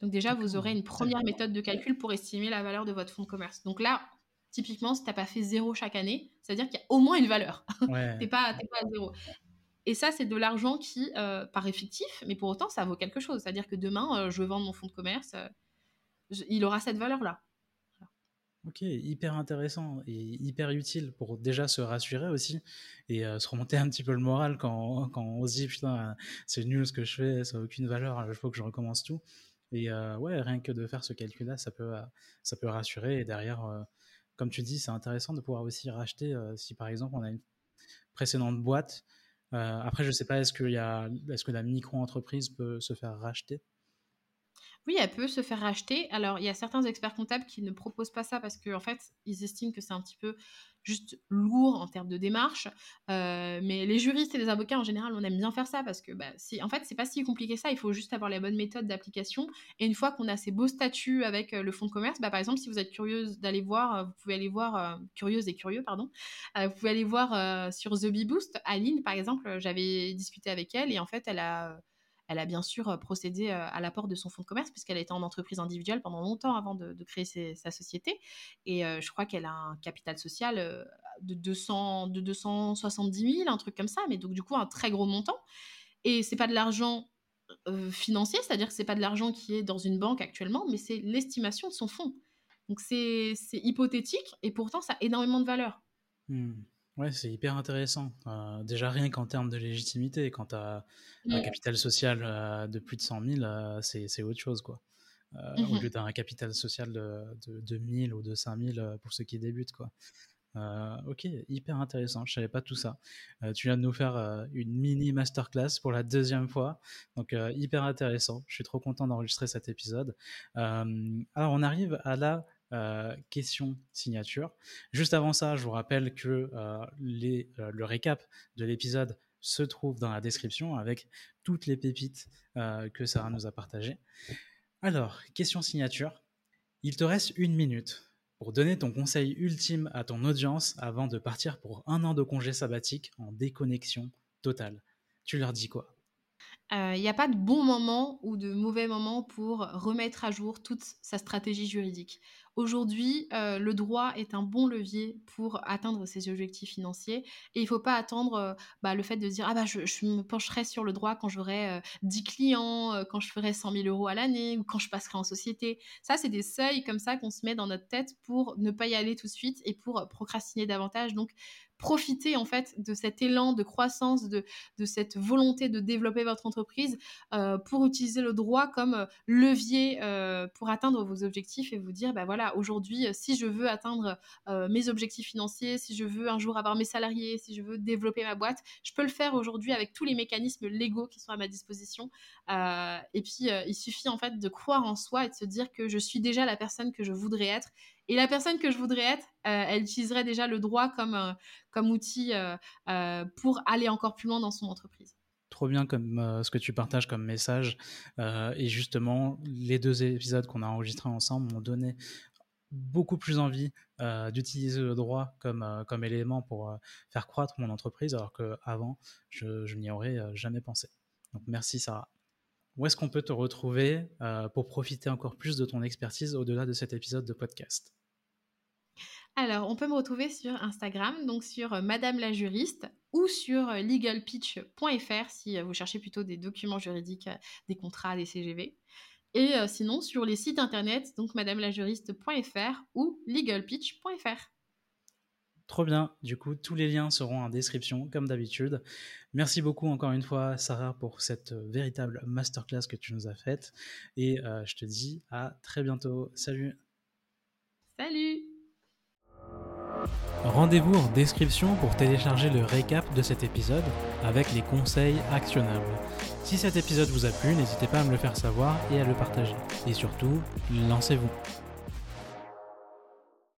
Donc 0.00 0.10
déjà, 0.10 0.34
vous 0.34 0.56
aurez 0.56 0.72
une 0.72 0.84
première 0.84 1.24
méthode 1.24 1.52
de 1.52 1.60
calcul 1.60 1.98
pour 1.98 2.12
estimer 2.12 2.50
la 2.50 2.62
valeur 2.62 2.84
de 2.84 2.92
votre 2.92 3.12
fonds 3.12 3.22
de 3.24 3.28
commerce. 3.28 3.62
Donc 3.64 3.80
là, 3.80 4.00
typiquement, 4.50 4.94
si 4.94 5.02
tu 5.02 5.08
n'as 5.08 5.14
pas 5.14 5.26
fait 5.26 5.42
zéro 5.42 5.74
chaque 5.74 5.96
année, 5.96 6.30
c'est-à-dire 6.42 6.68
qu'il 6.68 6.78
y 6.78 6.82
a 6.82 6.86
au 6.88 7.00
moins 7.00 7.16
une 7.16 7.26
valeur. 7.26 7.64
tu 7.80 7.86
n'es 7.86 8.28
pas, 8.28 8.54
pas, 8.54 8.78
à 8.80 8.88
zéro. 8.92 9.12
Et 9.86 9.94
ça, 9.94 10.12
c'est 10.12 10.26
de 10.26 10.36
l'argent 10.36 10.78
qui 10.78 11.10
euh, 11.16 11.46
paraît 11.46 11.72
fictif, 11.72 12.06
mais 12.26 12.34
pour 12.34 12.50
autant, 12.50 12.68
ça 12.68 12.84
vaut 12.84 12.96
quelque 12.96 13.20
chose. 13.20 13.42
C'est-à-dire 13.42 13.66
que 13.66 13.74
demain, 13.74 14.18
euh, 14.18 14.30
je 14.30 14.42
vends 14.42 14.60
mon 14.60 14.72
fonds 14.72 14.86
de 14.86 14.92
commerce, 14.92 15.32
euh, 15.34 15.48
il 16.48 16.64
aura 16.64 16.78
cette 16.78 16.98
valeur-là. 16.98 17.40
Ok, 18.66 18.82
hyper 18.82 19.34
intéressant 19.34 20.02
et 20.06 20.12
hyper 20.12 20.70
utile 20.70 21.12
pour 21.12 21.38
déjà 21.38 21.68
se 21.68 21.80
rassurer 21.80 22.28
aussi 22.28 22.60
et 23.08 23.22
se 23.22 23.48
remonter 23.48 23.78
un 23.78 23.88
petit 23.88 24.02
peu 24.02 24.12
le 24.12 24.18
moral 24.18 24.58
quand, 24.58 25.08
quand 25.08 25.22
on 25.22 25.46
se 25.46 25.54
dit 25.54 25.68
putain, 25.68 26.16
c'est 26.44 26.64
nul 26.64 26.84
ce 26.84 26.92
que 26.92 27.04
je 27.04 27.14
fais, 27.14 27.44
ça 27.44 27.56
n'a 27.56 27.64
aucune 27.64 27.86
valeur, 27.86 28.22
il 28.28 28.34
faut 28.34 28.50
que 28.50 28.58
je 28.58 28.62
recommence 28.62 29.04
tout. 29.04 29.22
Et 29.72 29.90
ouais, 29.92 30.40
rien 30.40 30.60
que 30.60 30.72
de 30.72 30.86
faire 30.86 31.04
ce 31.04 31.12
calcul-là, 31.12 31.56
ça 31.56 31.70
peut, 31.70 31.94
ça 32.42 32.56
peut 32.56 32.68
rassurer. 32.68 33.20
Et 33.20 33.24
derrière, 33.24 33.86
comme 34.36 34.50
tu 34.50 34.62
dis, 34.62 34.78
c'est 34.78 34.90
intéressant 34.90 35.34
de 35.34 35.40
pouvoir 35.40 35.62
aussi 35.62 35.90
racheter 35.90 36.36
si 36.56 36.74
par 36.74 36.88
exemple 36.88 37.14
on 37.16 37.22
a 37.22 37.30
une 37.30 37.40
précédente 38.14 38.62
boîte. 38.62 39.04
après, 39.52 40.04
je 40.04 40.10
sais 40.10 40.24
pas, 40.24 40.40
est-ce, 40.40 40.76
a, 40.76 41.08
est-ce 41.30 41.44
que 41.44 41.52
la 41.52 41.62
micro-entreprise 41.62 42.48
peut 42.50 42.80
se 42.80 42.94
faire 42.94 43.18
racheter? 43.18 43.62
Oui, 44.86 44.96
elle 44.98 45.10
peut 45.10 45.28
se 45.28 45.42
faire 45.42 45.60
racheter. 45.60 46.10
Alors, 46.10 46.38
il 46.38 46.44
y 46.44 46.48
a 46.48 46.54
certains 46.54 46.82
experts 46.82 47.14
comptables 47.14 47.44
qui 47.44 47.62
ne 47.62 47.70
proposent 47.70 48.10
pas 48.10 48.24
ça 48.24 48.40
parce 48.40 48.56
qu'en 48.56 48.76
en 48.76 48.80
fait, 48.80 48.98
ils 49.26 49.44
estiment 49.44 49.70
que 49.70 49.82
c'est 49.82 49.92
un 49.92 50.00
petit 50.00 50.16
peu 50.16 50.36
juste 50.88 51.20
lourd 51.28 51.82
en 51.82 51.86
termes 51.86 52.08
de 52.08 52.16
démarche. 52.16 52.66
Euh, 53.10 53.60
mais 53.62 53.84
les 53.84 53.98
juristes 53.98 54.34
et 54.34 54.38
les 54.38 54.48
avocats, 54.48 54.78
en 54.78 54.84
général, 54.84 55.12
on 55.14 55.22
aime 55.22 55.36
bien 55.36 55.52
faire 55.52 55.66
ça 55.66 55.82
parce 55.84 56.00
que, 56.00 56.12
bah, 56.12 56.32
en 56.62 56.68
fait, 56.70 56.82
c'est 56.84 56.94
pas 56.94 57.04
si 57.04 57.22
compliqué 57.24 57.56
ça. 57.58 57.70
Il 57.70 57.76
faut 57.76 57.92
juste 57.92 58.14
avoir 58.14 58.30
les 58.30 58.40
bonnes 58.40 58.56
méthodes 58.56 58.86
d'application. 58.86 59.46
Et 59.78 59.86
une 59.86 59.94
fois 59.94 60.12
qu'on 60.12 60.28
a 60.28 60.38
ces 60.38 60.50
beaux 60.50 60.66
statuts 60.66 61.24
avec 61.24 61.52
euh, 61.52 61.62
le 61.62 61.72
fonds 61.72 61.86
de 61.86 61.90
commerce, 61.90 62.20
bah, 62.20 62.30
par 62.30 62.40
exemple, 62.40 62.58
si 62.58 62.70
vous 62.70 62.78
êtes 62.78 62.90
curieuse 62.90 63.38
d'aller 63.38 63.60
voir, 63.60 63.94
euh, 63.94 64.04
vous 64.04 64.12
pouvez 64.22 64.34
aller 64.34 64.48
voir, 64.48 65.00
curieuse 65.14 65.46
et 65.48 65.54
curieux, 65.54 65.82
pardon, 65.82 66.10
vous 66.56 66.70
pouvez 66.70 66.90
aller 66.90 67.04
voir 67.04 67.72
sur 67.72 67.92
The 67.98 68.06
Bee 68.06 68.24
Boost. 68.24 68.58
Aline, 68.64 69.02
par 69.02 69.14
exemple, 69.14 69.58
j'avais 69.58 70.14
discuté 70.14 70.50
avec 70.50 70.74
elle 70.74 70.90
et 70.90 70.98
en 70.98 71.06
fait, 71.06 71.24
elle 71.26 71.38
a 71.38 71.78
elle 72.28 72.38
a 72.38 72.46
bien 72.46 72.62
sûr 72.62 72.98
procédé 73.00 73.50
à 73.50 73.80
l'apport 73.80 74.06
de 74.08 74.14
son 74.14 74.30
fonds 74.30 74.42
de 74.42 74.46
commerce 74.46 74.70
puisqu'elle 74.70 74.98
était 74.98 75.12
en 75.12 75.22
entreprise 75.22 75.58
individuelle 75.58 76.00
pendant 76.02 76.20
longtemps 76.20 76.54
avant 76.54 76.74
de, 76.74 77.04
créer 77.04 77.24
sa 77.54 77.70
société. 77.70 78.20
Et 78.66 78.82
je 78.82 79.10
crois 79.10 79.26
qu'elle 79.26 79.46
a 79.46 79.52
un 79.52 79.76
capital 79.76 80.18
social 80.18 80.86
de, 81.22 81.34
200, 81.34 82.08
de 82.08 82.20
270 82.20 83.38
000, 83.38 83.50
un 83.50 83.56
truc 83.56 83.74
comme 83.74 83.88
ça, 83.88 84.02
mais 84.08 84.18
donc 84.18 84.32
du 84.32 84.42
coup 84.42 84.56
un 84.56 84.66
très 84.66 84.90
gros 84.90 85.06
montant. 85.06 85.38
Et 86.04 86.22
c'est 86.22 86.36
pas 86.36 86.46
de 86.46 86.54
l'argent 86.54 87.08
financier, 87.90 88.38
c'est-à-dire 88.42 88.68
que 88.68 88.74
c'est 88.74 88.84
pas 88.84 88.94
de 88.94 89.00
l'argent 89.00 89.32
qui 89.32 89.54
est 89.54 89.62
dans 89.62 89.78
une 89.78 89.98
banque 89.98 90.20
actuellement, 90.20 90.66
mais 90.70 90.76
c'est 90.76 90.98
l'estimation 90.98 91.68
de 91.68 91.72
son 91.72 91.88
fonds. 91.88 92.14
Donc 92.68 92.80
c'est 92.80 93.34
hypothétique 93.52 94.34
et 94.42 94.50
pourtant 94.50 94.80
ça 94.80 94.94
a 94.94 94.96
énormément 95.00 95.40
de 95.40 95.46
valeur. 95.46 95.82
Mmh. 96.28 96.52
Ouais, 96.98 97.12
c'est 97.12 97.30
hyper 97.30 97.56
intéressant. 97.56 98.12
Euh, 98.26 98.64
déjà, 98.64 98.90
rien 98.90 99.08
qu'en 99.08 99.24
termes 99.24 99.48
de 99.48 99.56
légitimité, 99.56 100.32
quand 100.32 100.46
tu 100.46 100.56
as 100.56 100.84
un 101.30 101.40
capital 101.40 101.76
social 101.76 102.22
euh, 102.24 102.66
de 102.66 102.80
plus 102.80 102.96
de 102.96 103.02
100 103.02 103.24
000, 103.24 103.42
euh, 103.44 103.80
c'est 103.80 104.22
autre 104.24 104.40
chose, 104.40 104.60
quoi. 104.60 104.82
Au 105.34 105.76
mmh 105.76 105.82
lieu 105.82 105.90
d'un 105.90 106.10
capital 106.10 106.54
social 106.54 106.90
de, 106.90 107.22
de, 107.46 107.60
de 107.60 107.78
1000 107.78 108.14
ou 108.14 108.22
de 108.22 108.34
5000 108.34 108.96
pour 109.02 109.12
ceux 109.12 109.24
qui 109.24 109.38
débutent, 109.38 109.72
quoi. 109.72 109.90
ok, 111.06 111.28
hyper 111.48 111.76
intéressant. 111.76 112.24
Je 112.24 112.32
savais 112.32 112.48
pas 112.48 112.62
tout 112.62 112.74
ça. 112.74 112.98
tu 113.54 113.68
viens 113.68 113.76
de 113.76 113.82
nous 113.82 113.92
faire 113.92 114.16
une 114.54 114.72
mini 114.72 115.12
masterclass 115.12 115.80
pour 115.82 115.92
la 115.92 116.02
deuxième 116.02 116.48
fois, 116.48 116.80
donc 117.14 117.36
hyper 117.54 117.84
intéressant. 117.84 118.42
Je 118.46 118.54
suis 118.54 118.64
trop 118.64 118.80
content 118.80 119.06
d'enregistrer 119.06 119.46
cet 119.46 119.68
épisode. 119.68 120.16
alors, 120.54 120.86
on 121.36 121.62
arrive 121.62 122.00
à 122.04 122.16
la 122.16 122.46
euh, 122.72 123.16
question 123.30 123.78
signature. 123.92 124.52
Juste 124.92 125.14
avant 125.14 125.32
ça, 125.32 125.56
je 125.56 125.62
vous 125.62 125.70
rappelle 125.70 126.14
que 126.14 126.50
euh, 126.52 126.86
euh, 127.00 127.70
le 127.72 127.84
récap 127.84 128.22
de 128.56 128.64
l'épisode 128.64 129.18
se 129.40 129.62
trouve 129.62 129.98
dans 129.98 130.10
la 130.10 130.20
description 130.20 130.76
avec 130.76 131.08
toutes 131.44 131.66
les 131.66 131.76
pépites 131.76 132.26
que 132.92 133.06
Sarah 133.06 133.30
nous 133.30 133.46
a 133.46 133.52
partagées. 133.52 133.98
Alors, 134.82 135.22
question 135.32 135.62
signature. 135.62 136.24
Il 136.82 136.96
te 136.96 137.04
reste 137.04 137.32
une 137.36 137.54
minute 137.54 138.10
pour 138.38 138.52
donner 138.52 138.76
ton 138.76 138.92
conseil 138.92 139.32
ultime 139.32 139.88
à 139.94 140.02
ton 140.02 140.24
audience 140.24 140.74
avant 140.78 141.06
de 141.06 141.18
partir 141.18 141.60
pour 141.60 141.84
un 141.86 142.02
an 142.02 142.14
de 142.14 142.22
congé 142.24 142.52
sabbatique 142.52 143.12
en 143.18 143.30
déconnexion 143.30 144.10
totale. 144.42 144.82
Tu 145.24 145.38
leur 145.38 145.52
dis 145.52 145.68
quoi? 145.68 145.97
Il 146.70 147.00
n'y 147.00 147.08
a 147.08 147.14
pas 147.14 147.28
de 147.28 147.36
bon 147.36 147.64
moment 147.64 148.18
ou 148.22 148.36
de 148.36 148.52
mauvais 148.52 148.88
moment 148.88 149.22
pour 149.22 149.60
remettre 149.72 150.24
à 150.24 150.30
jour 150.30 150.62
toute 150.62 150.82
sa 151.02 151.18
stratégie 151.18 151.66
juridique. 151.66 152.20
Aujourd'hui, 152.58 153.28
euh, 153.32 153.60
le 153.60 153.72
droit 153.72 154.12
est 154.16 154.34
un 154.34 154.42
bon 154.42 154.66
levier 154.66 155.22
pour 155.36 155.60
atteindre 155.62 156.06
ses 156.06 156.28
objectifs 156.28 156.70
financiers 156.70 157.18
et 157.54 157.60
il 157.60 157.62
ne 157.62 157.68
faut 157.68 157.78
pas 157.78 157.94
attendre 157.94 158.34
euh, 158.34 158.54
bah, 158.82 158.96
le 158.96 159.04
fait 159.04 159.16
de 159.16 159.28
dire 159.28 159.46
ah 159.48 159.54
bah 159.54 159.64
je, 159.64 159.78
me 160.04 160.22
pencherai 160.22 160.64
sur 160.64 160.82
le 160.82 160.92
droit 160.92 161.14
quand 161.14 161.28
j'aurai 161.28 161.80
10 162.02 162.18
euh, 162.18 162.22
clients, 162.24 163.04
quand 163.10 163.20
je 163.20 163.30
ferai 163.30 163.52
100 163.52 163.70
000 163.70 163.86
euros 163.86 164.08
à 164.08 164.14
l'année 164.14 164.58
ou 164.58 164.64
quand 164.64 164.80
je 164.80 164.90
passerai 164.90 165.18
en 165.18 165.22
société. 165.22 165.78
Ça, 166.02 166.16
c'est 166.16 166.30
des 166.30 166.42
seuils 166.42 166.82
comme 166.82 166.98
ça 166.98 167.16
qu'on 167.16 167.30
se 167.30 167.46
met 167.46 167.54
dans 167.54 167.68
notre 167.68 167.86
tête 167.86 168.16
pour 168.24 168.56
ne 168.58 168.72
pas 168.72 168.88
y 168.88 168.96
aller 168.96 169.14
tout 169.14 169.28
de 169.28 169.32
suite 169.32 169.62
et 169.64 169.74
pour 169.74 170.08
procrastiner 170.08 170.66
davantage. 170.66 171.14
Donc, 171.14 171.30
profiter 171.78 172.36
en 172.36 172.44
fait 172.44 172.74
de 172.78 172.92
cet 172.92 173.22
élan 173.22 173.52
de 173.52 173.62
croissance, 173.62 174.28
de, 174.28 174.44
cette 174.84 175.16
volonté 175.16 175.68
de 175.68 175.80
développer 175.80 176.24
votre 176.24 176.44
entreprise 176.46 176.98
euh, 177.32 177.56
pour 177.56 177.86
utiliser 177.86 178.20
le 178.20 178.32
droit 178.32 178.66
comme 178.68 178.94
euh, 178.94 179.06
levier 179.26 179.98
euh, 180.02 180.48
pour 180.54 180.70
atteindre 180.70 181.04
vos 181.04 181.22
objectifs 181.22 181.72
et 181.72 181.78
vous 181.78 181.92
dire, 181.92 182.12
bah 182.12 182.24
voilà, 182.24 182.56
aujourd'hui, 182.56 183.06
si 183.12 183.36
je 183.36 183.46
veux 183.46 183.68
atteindre 183.68 184.18
mes 184.68 184.88
objectifs 184.88 185.28
financiers, 185.28 185.78
si 185.78 185.94
je 185.94 186.04
veux 186.04 186.28
un 186.28 186.38
jour 186.38 186.56
avoir 186.56 186.74
mes 186.74 186.84
salariés, 186.84 187.38
si 187.38 187.54
je 187.54 187.62
veux 187.62 187.78
développer 187.78 188.24
ma 188.24 188.34
boîte, 188.34 188.58
je 188.82 188.92
peux 188.92 189.02
le 189.02 189.08
faire 189.08 189.34
aujourd'hui 189.34 189.72
avec 189.72 189.92
tous 189.92 190.04
les 190.04 190.14
mécanismes 190.14 190.66
légaux 190.66 191.06
qui 191.06 191.20
sont 191.20 191.30
à 191.30 191.36
ma 191.36 191.48
disposition. 191.48 192.10
et 192.48 193.22
puis, 193.22 193.48
il 193.66 193.74
suffit 193.74 194.08
en 194.08 194.18
fait 194.18 194.38
de 194.38 194.48
croire 194.48 194.84
en 194.84 194.96
soi 194.96 195.26
et 195.26 195.28
de 195.28 195.34
se 195.34 195.44
dire 195.44 195.70
que 195.72 195.88
je 195.88 195.98
suis 195.98 196.20
déjà 196.20 196.44
la 196.44 196.56
personne 196.56 196.92
que 196.92 197.04
je 197.04 197.12
voudrais 197.12 197.46
être 197.46 197.68
et 198.08 198.16
la 198.16 198.26
personne 198.26 198.58
que 198.58 198.70
je 198.70 198.78
voudrais 198.78 199.02
être, 199.02 199.26
euh, 199.46 199.64
elle 199.68 199.82
utiliserait 199.82 200.24
déjà 200.24 200.46
le 200.46 200.58
droit 200.58 200.90
comme, 200.96 201.14
euh, 201.14 201.82
outil 201.82 202.32
euh, 202.32 203.24
pour 203.36 203.60
aller 203.66 203.88
encore 203.88 204.16
plus 204.16 204.26
loin 204.26 204.40
dans 204.40 204.50
son 204.50 204.66
entreprise. 204.66 205.14
Trop 205.50 205.68
bien 205.68 205.86
comme 205.86 206.42
ce 206.42 206.50
que 206.50 206.58
tu 206.58 206.72
partages 206.72 207.06
comme 207.06 207.24
message. 207.24 207.78
et 208.18 208.66
justement, 208.66 209.38
les 209.44 209.78
deux 209.78 210.02
épisodes 210.02 210.46
qu'on 210.46 210.62
a 210.62 210.66
enregistrés 210.66 211.08
ensemble 211.08 211.52
m'ont 211.52 211.60
donné 211.60 211.96
beaucoup 212.72 213.16
plus 213.16 213.38
envie 213.38 213.72
d'utiliser 214.32 214.80
le 214.80 214.94
droit 214.96 215.36
comme, 215.38 215.84
comme 215.86 216.02
élément 216.02 216.42
pour 216.42 216.76
faire 217.10 217.28
croître 217.28 217.54
mon 217.58 217.70
entreprise, 217.70 218.14
alors 218.14 218.32
qu'avant, 218.32 218.98
je, 219.30 219.64
je 219.64 219.76
n'y 219.76 219.90
aurais 219.90 220.18
jamais 220.34 220.60
pensé. 220.60 220.88
Donc 221.32 221.42
merci 221.46 221.78
Sarah. 221.78 222.08
Où 222.76 222.86
est-ce 222.86 222.96
qu'on 222.96 223.08
peut 223.08 223.22
te 223.22 223.32
retrouver 223.32 224.08
pour 224.52 224.66
profiter 224.66 225.10
encore 225.10 225.36
plus 225.36 225.56
de 225.56 225.64
ton 225.64 225.82
expertise 225.82 226.34
au-delà 226.34 226.66
de 226.66 226.72
cet 226.72 226.92
épisode 226.92 227.24
de 227.24 227.32
podcast? 227.32 227.94
Alors, 229.38 229.70
on 229.70 229.76
peut 229.76 229.86
me 229.86 229.94
retrouver 229.94 230.30
sur 230.30 230.52
Instagram, 230.64 231.14
donc 231.24 231.44
sur 231.44 231.72
euh, 231.72 231.80
Madame 231.80 232.18
la 232.18 232.32
juriste 232.32 232.90
ou 233.12 233.28
sur 233.28 233.68
euh, 233.68 233.82
legalpitch.fr 233.82 235.30
si 235.30 235.56
euh, 235.56 235.62
vous 235.62 235.74
cherchez 235.74 236.00
plutôt 236.00 236.24
des 236.24 236.36
documents 236.36 236.80
juridiques, 236.80 237.28
des 237.68 237.76
contrats, 237.76 238.16
des 238.16 238.26
CGV. 238.26 238.76
Et 239.34 239.52
sinon 239.68 240.00
sur 240.00 240.24
les 240.24 240.36
sites 240.36 240.58
internet, 240.58 241.12
donc 241.18 241.34
madamelajuriste.fr 241.34 242.82
ou 242.94 243.20
legalpitch.fr. 243.26 244.50
Trop 245.66 245.84
bien, 245.84 246.16
du 246.22 246.38
coup 246.38 246.54
tous 246.54 246.74
les 246.74 246.90
liens 246.90 247.10
seront 247.10 247.42
en 247.42 247.50
description 247.50 248.08
comme 248.08 248.26
d'habitude. 248.26 248.82
Merci 249.34 249.60
beaucoup 249.60 249.86
encore 249.86 250.12
une 250.12 250.22
fois 250.22 250.56
Sarah 250.56 250.98
pour 250.98 251.20
cette 251.20 251.52
véritable 251.52 252.22
masterclass 252.26 252.88
que 252.88 252.96
tu 252.96 253.12
nous 253.12 253.28
as 253.28 253.34
faite 253.34 253.74
et 254.16 254.38
je 254.64 254.74
te 254.76 254.86
dis 254.86 255.22
à 255.30 255.58
très 255.62 255.82
bientôt. 255.82 256.32
Salut 256.34 256.80
Salut 257.98 258.47
Rendez-vous 260.54 260.94
en 260.94 261.06
description 261.14 261.74
pour 261.76 261.94
télécharger 261.96 262.48
le 262.48 262.64
récap 262.64 263.04
de 263.14 263.22
cet 263.22 263.44
épisode 263.44 263.84
avec 264.24 264.52
les 264.54 264.62
conseils 264.62 265.16
actionnables. 265.32 265.84
Si 266.42 266.56
cet 266.56 266.76
épisode 266.76 267.08
vous 267.10 267.26
a 267.26 267.30
plu, 267.30 267.54
n'hésitez 267.54 267.86
pas 267.86 268.00
à 268.00 268.04
me 268.04 268.10
le 268.10 268.16
faire 268.16 268.36
savoir 268.36 268.76
et 268.90 269.00
à 269.00 269.04
le 269.04 269.14
partager. 269.14 269.54
Et 269.86 269.92
surtout, 269.92 270.40
lancez-vous. 270.88 271.28